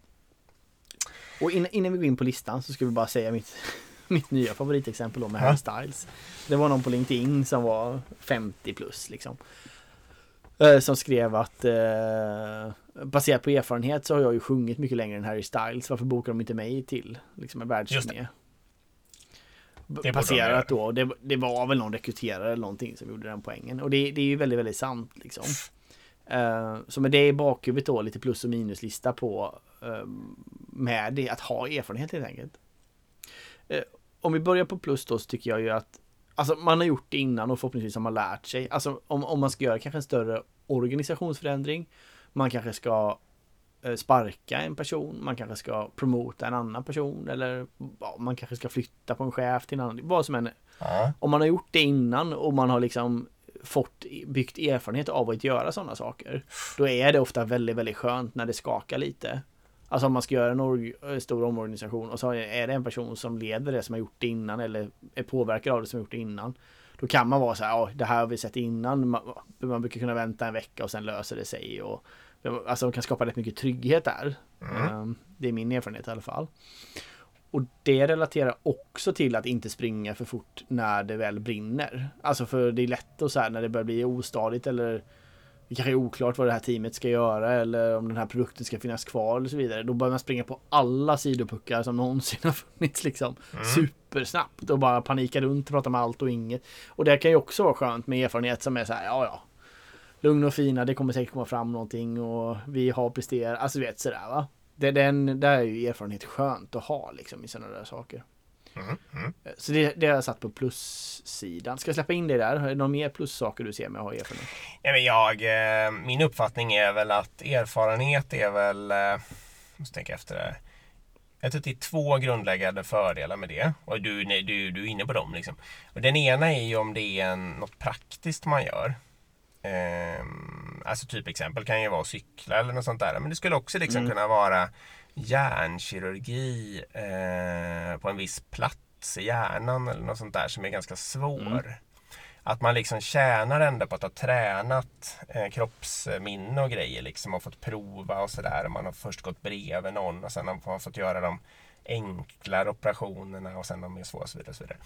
Och 1.40 1.50
in, 1.50 1.66
innan 1.72 1.92
vi 1.92 1.98
går 1.98 2.06
in 2.06 2.16
på 2.16 2.24
listan 2.24 2.62
så 2.62 2.72
ska 2.72 2.85
vi 2.85 2.90
bara 2.90 3.06
säga 3.06 3.32
mitt, 3.32 3.56
mitt 4.08 4.30
nya 4.30 4.54
favoritexempel 4.54 5.22
då 5.22 5.28
med. 5.28 5.40
Harry 5.40 5.56
Styles. 5.56 6.06
Det 6.48 6.56
var 6.56 6.68
någon 6.68 6.82
på 6.82 6.90
LinkedIn 6.90 7.44
som 7.44 7.62
var 7.62 8.00
50 8.20 8.74
plus 8.74 9.11
liksom. 9.11 9.37
Eh, 10.58 10.78
som 10.78 10.96
skrev 10.96 11.35
att 11.35 11.64
eh, 11.64 12.72
baserat 13.04 13.42
på 13.42 13.50
erfarenhet 13.50 14.06
så 14.06 14.14
har 14.14 14.20
jag 14.20 14.32
ju 14.32 14.40
sjungit 14.40 14.78
mycket 14.78 14.96
längre 14.96 15.16
än 15.16 15.24
Harry 15.24 15.42
Styles. 15.42 15.90
Varför 15.90 16.04
bokar 16.04 16.32
de 16.32 16.40
inte 16.40 16.54
mig 16.54 16.82
till 16.82 17.18
liksom 17.35 17.62
en 17.62 17.87
Just 17.88 18.12
världsturné? 19.94 20.02
borde 20.02 20.09
de 20.09 20.12
Baserat 20.12 20.68
då, 20.68 20.92
det, 20.92 21.09
det 21.20 21.37
var 21.37 21.66
väl 21.66 21.78
någon 21.78 21.92
rekryterare 21.92 22.52
eller 22.52 22.61
någonting 22.61 22.96
som 22.96 23.09
gjorde 23.09 23.28
den 23.28 23.42
poängen. 23.42 23.81
Och 23.81 23.90
det, 23.90 24.11
det 24.11 24.20
är 24.20 24.24
ju 24.24 24.37
väldigt, 24.37 24.59
väldigt 24.59 24.76
sant 24.76 25.11
liksom. 25.14 25.44
Eh, 26.26 26.76
så 26.88 27.00
med 27.00 27.11
det 27.11 27.28
i 27.28 27.33
bakhuvudet 27.33 27.87
då, 27.87 28.02
lite 28.02 28.18
plus 28.18 28.44
och 28.44 28.50
minuslista 28.50 29.12
på 29.12 29.59
eh, 29.83 30.07
med 30.68 31.14
det, 31.14 31.28
att 31.28 31.40
ha 31.40 31.68
erfarenhet 31.68 32.12
helt 32.12 32.26
enkelt. 32.26 32.59
Eh, 33.68 33.83
om 34.20 34.33
vi 34.33 34.40
börjar 34.40 34.64
på 34.64 34.78
plus 34.78 35.05
då 35.05 35.18
så 35.18 35.26
tycker 35.26 35.50
jag 35.50 35.61
ju 35.61 35.70
att 35.70 35.98
Alltså 36.35 36.55
man 36.55 36.78
har 36.78 36.87
gjort 36.87 37.07
det 37.09 37.18
innan 37.18 37.50
och 37.50 37.61
förhoppningsvis 37.61 37.94
har 37.94 38.02
man 38.02 38.14
lärt 38.14 38.46
sig. 38.46 38.68
Alltså 38.70 39.00
om, 39.07 39.24
om 39.24 39.40
man 39.40 39.50
ska 39.50 39.64
göra 39.64 39.78
kanske 39.78 39.98
en 39.98 40.02
större 40.02 40.42
organisationsförändring. 40.66 41.88
Man 42.33 42.50
kanske 42.50 42.72
ska 42.72 43.18
sparka 43.96 44.58
en 44.60 44.76
person. 44.76 45.24
Man 45.24 45.36
kanske 45.36 45.56
ska 45.56 45.90
promota 45.96 46.46
en 46.46 46.54
annan 46.54 46.84
person. 46.84 47.28
Eller 47.28 47.66
ja, 48.00 48.16
man 48.18 48.36
kanske 48.36 48.56
ska 48.56 48.68
flytta 48.68 49.14
på 49.14 49.24
en 49.24 49.32
chef 49.32 49.66
till 49.66 49.78
en 49.78 49.84
annan. 49.84 50.00
Vad 50.02 50.26
som 50.26 50.34
än 50.34 50.48
ja. 50.78 51.12
Om 51.18 51.30
man 51.30 51.40
har 51.40 51.48
gjort 51.48 51.68
det 51.70 51.80
innan 51.80 52.32
och 52.32 52.52
man 52.54 52.70
har 52.70 52.80
liksom 52.80 53.28
fått 53.64 54.04
byggt 54.26 54.58
erfarenhet 54.58 55.08
av 55.08 55.30
att 55.30 55.44
göra 55.44 55.72
sådana 55.72 55.96
saker. 55.96 56.44
Då 56.78 56.88
är 56.88 57.12
det 57.12 57.20
ofta 57.20 57.44
väldigt, 57.44 57.76
väldigt 57.76 57.96
skönt 57.96 58.34
när 58.34 58.46
det 58.46 58.52
skakar 58.52 58.98
lite. 58.98 59.42
Alltså 59.88 60.06
om 60.06 60.12
man 60.12 60.22
ska 60.22 60.34
göra 60.34 60.52
en 60.52 60.60
org- 60.60 61.20
stor 61.20 61.44
omorganisation 61.44 62.10
och 62.10 62.20
så 62.20 62.30
är 62.34 62.66
det 62.66 62.72
en 62.72 62.84
person 62.84 63.16
som 63.16 63.38
leder 63.38 63.72
det 63.72 63.82
som 63.82 63.92
har 63.92 63.98
gjort 63.98 64.14
det 64.18 64.26
innan 64.26 64.60
eller 64.60 64.90
är 65.14 65.22
påverkad 65.22 65.74
av 65.74 65.80
det 65.80 65.86
som 65.86 65.98
har 65.98 66.02
gjort 66.02 66.10
det 66.10 66.16
innan. 66.16 66.54
Då 67.00 67.06
kan 67.06 67.28
man 67.28 67.40
vara 67.40 67.54
så 67.54 67.64
här, 67.64 67.70
ja 67.70 67.90
det 67.94 68.04
här 68.04 68.18
har 68.20 68.26
vi 68.26 68.36
sett 68.36 68.56
innan. 68.56 69.08
Man, 69.08 69.22
man 69.58 69.80
brukar 69.80 70.00
kunna 70.00 70.14
vänta 70.14 70.46
en 70.46 70.54
vecka 70.54 70.84
och 70.84 70.90
sen 70.90 71.04
löser 71.04 71.36
det 71.36 71.44
sig. 71.44 71.82
Och, 71.82 72.04
alltså 72.66 72.87
de 72.87 72.92
kan 72.92 73.02
skapa 73.02 73.26
rätt 73.26 73.37
mycket 73.37 73.57
trygghet 73.57 74.05
där. 74.05 74.35
Mm. 74.61 74.88
Ehm, 74.88 75.14
Det 75.37 75.48
är 75.48 75.52
min 75.52 75.72
erfarenhet 75.72 76.09
i 76.09 76.11
alla 76.11 76.20
fall. 76.20 76.46
Och 77.50 77.62
det 77.83 78.07
relaterar 78.07 78.55
också 78.62 79.12
till 79.12 79.37
att 79.37 79.46
inte 79.46 79.70
springa 79.70 80.14
för 80.14 80.24
fort 80.24 80.64
när 80.68 81.05
det 81.05 81.16
väl 81.16 81.40
brinner. 81.40 82.09
Alltså 82.22 82.46
för 82.46 82.72
det 82.72 82.83
är 82.83 82.87
lätt 82.87 83.22
att 83.22 83.33
så 83.33 83.40
här 83.40 83.50
när 83.50 83.62
det 83.62 83.68
börjar 83.68 83.85
bli 83.85 84.05
ostadigt 84.05 84.66
eller 84.66 85.05
det 85.68 85.74
kanske 85.74 85.90
är 85.90 85.94
oklart 85.94 86.38
vad 86.38 86.46
det 86.46 86.52
här 86.52 86.61
teamet 86.61 86.94
ska 86.94 87.09
göra 87.09 87.52
eller 87.52 87.96
om 87.96 88.09
den 88.09 88.16
här 88.16 88.26
produkten 88.26 88.64
ska 88.64 88.78
finnas 88.78 89.05
kvar 89.05 89.37
eller 89.37 89.48
så 89.48 89.57
vidare. 89.57 89.83
Då 89.83 89.94
börjar 89.94 90.11
man 90.11 90.18
springa 90.18 90.44
på 90.44 90.61
alla 90.68 91.16
sidopuckar 91.16 91.83
som 91.83 91.96
någonsin 91.96 92.38
har 92.42 92.50
funnits 92.52 93.05
liksom 93.05 93.37
supersnabbt 93.74 94.70
och 94.70 94.78
bara 94.78 95.02
panika 95.02 95.40
runt 95.40 95.66
och 95.68 95.72
prata 95.72 95.90
med 95.90 96.00
allt 96.00 96.22
och 96.22 96.31
inget. 96.31 96.62
Och 96.88 97.05
det 97.05 97.16
kan 97.16 97.31
ju 97.31 97.37
också 97.37 97.62
vara 97.64 97.74
skönt 97.74 98.07
med 98.07 98.24
erfarenhet 98.24 98.62
som 98.62 98.76
är 98.76 98.85
så 98.85 98.92
här, 98.92 99.05
ja 99.05 99.24
ja. 99.24 99.42
Lugn 100.22 100.44
och 100.44 100.54
fina, 100.54 100.85
det 100.85 100.94
kommer 100.94 101.12
säkert 101.12 101.32
komma 101.32 101.44
fram 101.44 101.72
någonting 101.72 102.20
och 102.20 102.56
vi 102.68 102.90
har 102.90 103.11
presterat, 103.11 103.58
alltså 103.58 103.78
du 103.78 103.87
vet 103.87 104.00
sådär 104.00 104.28
va. 104.28 104.48
Det, 104.74 104.90
den, 104.90 105.40
där 105.40 105.58
är 105.58 105.62
ju 105.62 105.88
erfarenhet 105.88 106.24
skönt 106.24 106.76
att 106.76 106.85
ha 106.85 107.11
liksom 107.11 107.44
i 107.44 107.48
sådana 107.48 107.72
där 107.72 107.85
saker. 107.85 108.24
Mm. 108.76 108.98
Mm. 109.12 109.35
Så 109.56 109.72
det, 109.72 109.92
det 109.96 110.06
har 110.06 110.14
jag 110.14 110.24
satt 110.24 110.40
på 110.40 110.50
plussidan. 110.50 111.78
Ska 111.78 111.88
jag 111.88 111.94
släppa 111.94 112.12
in 112.12 112.26
det 112.26 112.37
där? 112.37 112.56
Är 112.56 112.68
det 112.68 112.74
några 112.74 112.88
mer 112.88 113.08
plussaker 113.08 113.64
du 113.64 113.72
ser 113.72 113.88
med 113.88 114.00
erfarenhet? 114.00 114.48
Ja, 114.82 114.92
men 114.92 115.04
jag, 115.04 115.42
eh, 115.87 115.90
min 115.90 116.22
uppfattning 116.22 116.72
är 116.72 116.92
väl 116.92 117.11
att 117.11 117.42
erfarenhet 117.42 118.32
är 118.32 118.50
väl, 118.50 118.90
eh, 118.90 119.20
måste 119.76 119.94
tänka 119.94 120.14
efter 120.14 120.35
det. 120.35 120.56
Jag 121.40 121.52
tror 121.52 121.58
att 121.58 121.64
det 121.64 121.70
är 121.70 121.74
två 121.74 122.18
grundläggande 122.18 122.85
fördelar 122.85 123.37
med 123.37 123.48
det. 123.48 123.72
Och 123.85 124.00
du, 124.00 124.24
nej, 124.24 124.42
du, 124.42 124.70
du 124.70 124.82
är 124.82 124.87
inne 124.87 125.06
på 125.06 125.12
dem. 125.12 125.35
Liksom. 125.35 125.56
Och 125.94 126.00
den 126.00 126.16
ena 126.16 126.52
är 126.52 126.62
ju 126.62 126.76
om 126.76 126.94
det 126.94 127.00
är 127.00 127.26
en, 127.26 127.50
något 127.50 127.78
praktiskt 127.78 128.46
man 128.46 128.64
gör. 128.64 128.94
Ehm, 129.62 130.83
alltså 130.85 131.07
typ 131.07 131.29
exempel 131.29 131.64
kan 131.64 131.83
ju 131.83 131.88
vara 131.88 132.01
att 132.01 132.07
cykla 132.07 132.57
eller 132.61 132.72
något 132.72 132.85
sånt 132.85 133.01
där. 133.01 133.20
Men 133.20 133.31
det 133.31 133.37
skulle 133.37 133.57
också 133.57 133.79
liksom 133.79 133.98
Mm. 134.01 134.11
kunna 134.11 134.27
vara 134.27 134.68
hjärnkirurgi 135.14 136.83
eh, 136.92 137.98
på 137.98 138.09
en 138.11 138.16
viss 138.16 138.40
plats 138.40 139.18
i 139.18 139.25
hjärnan 139.25 139.88
eller 139.88 140.01
något 140.07 140.18
sånt 140.18 140.35
där 140.35 140.48
som 140.48 140.64
är 140.64 140.68
ganska 140.68 140.96
svår. 140.96 141.75
Att 142.44 142.61
man 142.61 142.75
liksom 142.75 143.01
tjänar 143.01 143.61
ändå 143.61 143.87
på 143.87 143.94
att 143.94 144.03
ha 144.03 144.11
tränat 144.11 145.18
eh, 145.29 145.48
kroppsminne 145.51 146.62
och 146.62 146.70
grejer 146.70 147.03
liksom 147.03 147.35
och 147.35 147.42
fått 147.42 147.61
prova 147.61 148.22
och 148.22 148.31
sådär. 148.31 148.68
Man 148.68 148.85
har 148.85 148.92
först 148.92 149.22
gått 149.22 149.42
bredvid 149.42 149.94
någon 149.94 150.25
och 150.25 150.33
sen 150.33 150.48
har 150.48 150.59
man 150.66 150.81
fått 150.81 150.96
göra 150.96 151.20
de 151.20 151.40
enklare 151.84 152.70
operationerna 152.70 153.58
och 153.58 153.66
sen 153.66 153.80
de 153.80 153.94
mer 153.94 154.04
svåra 154.04 154.22
och 154.22 154.28
så 154.28 154.38
vidare. 154.38 154.50
Och 154.50 154.56
så 154.56 154.64
vidare. 154.64 154.78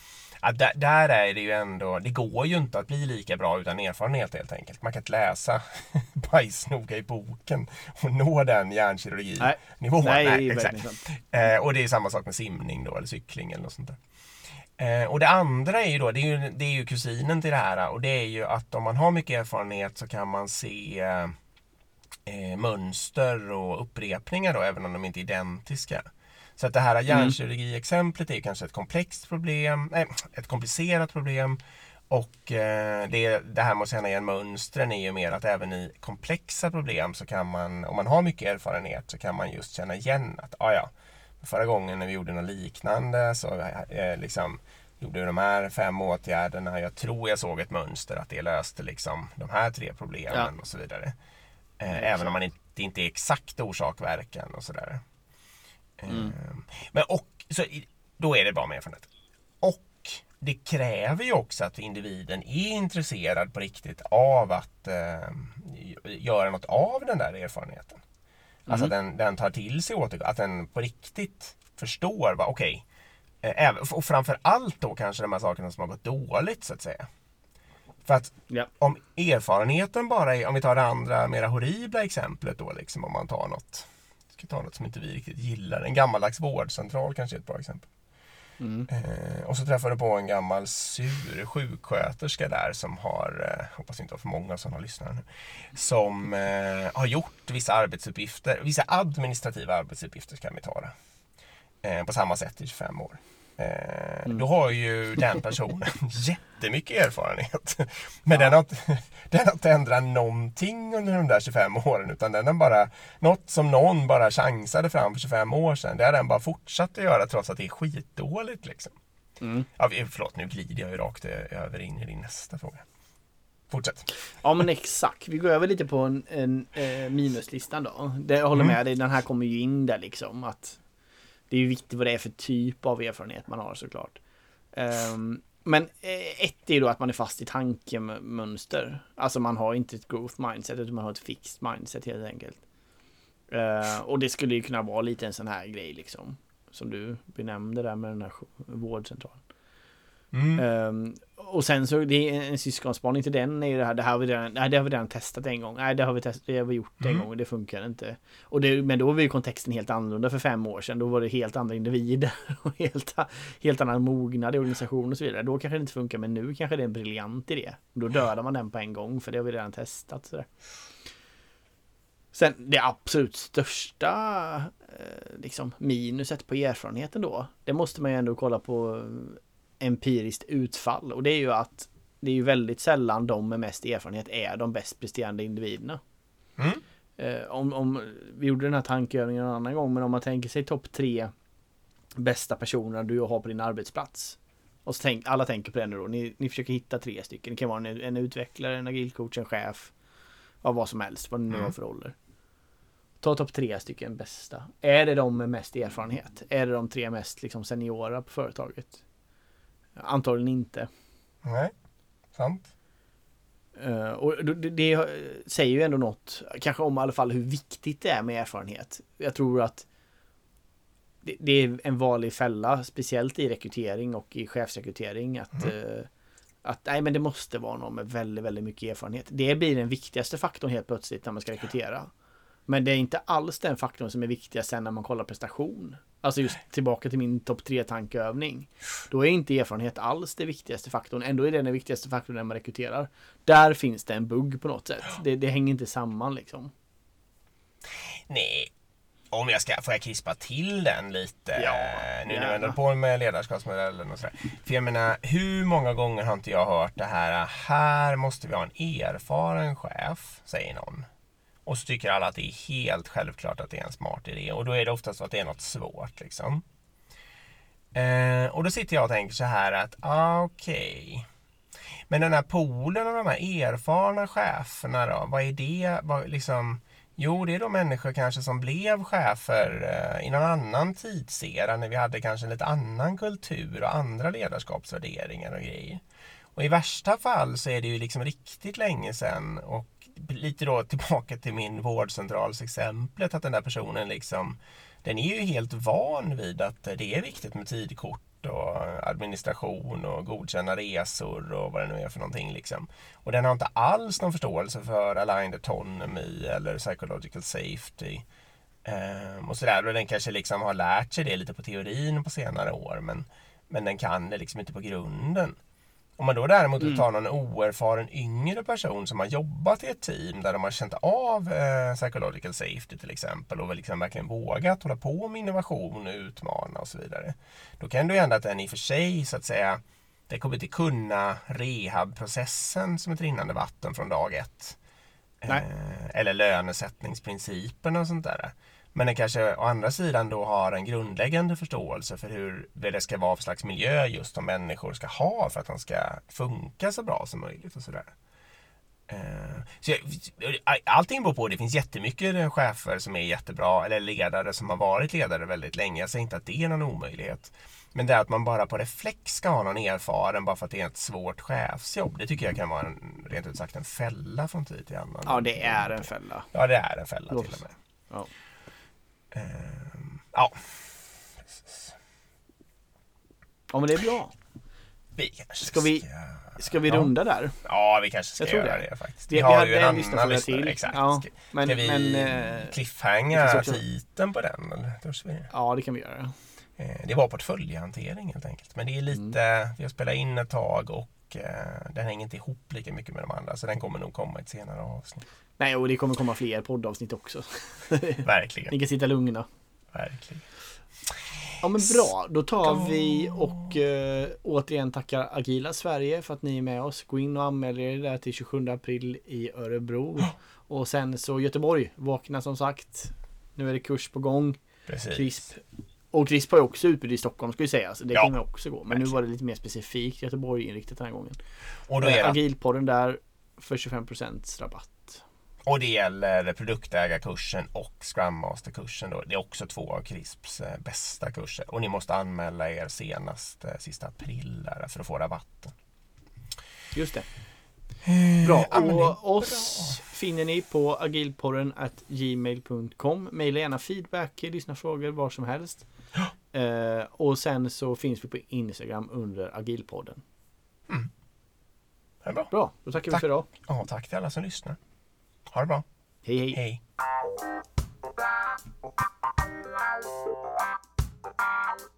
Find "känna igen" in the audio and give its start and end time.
33.88-34.24, 39.72-40.40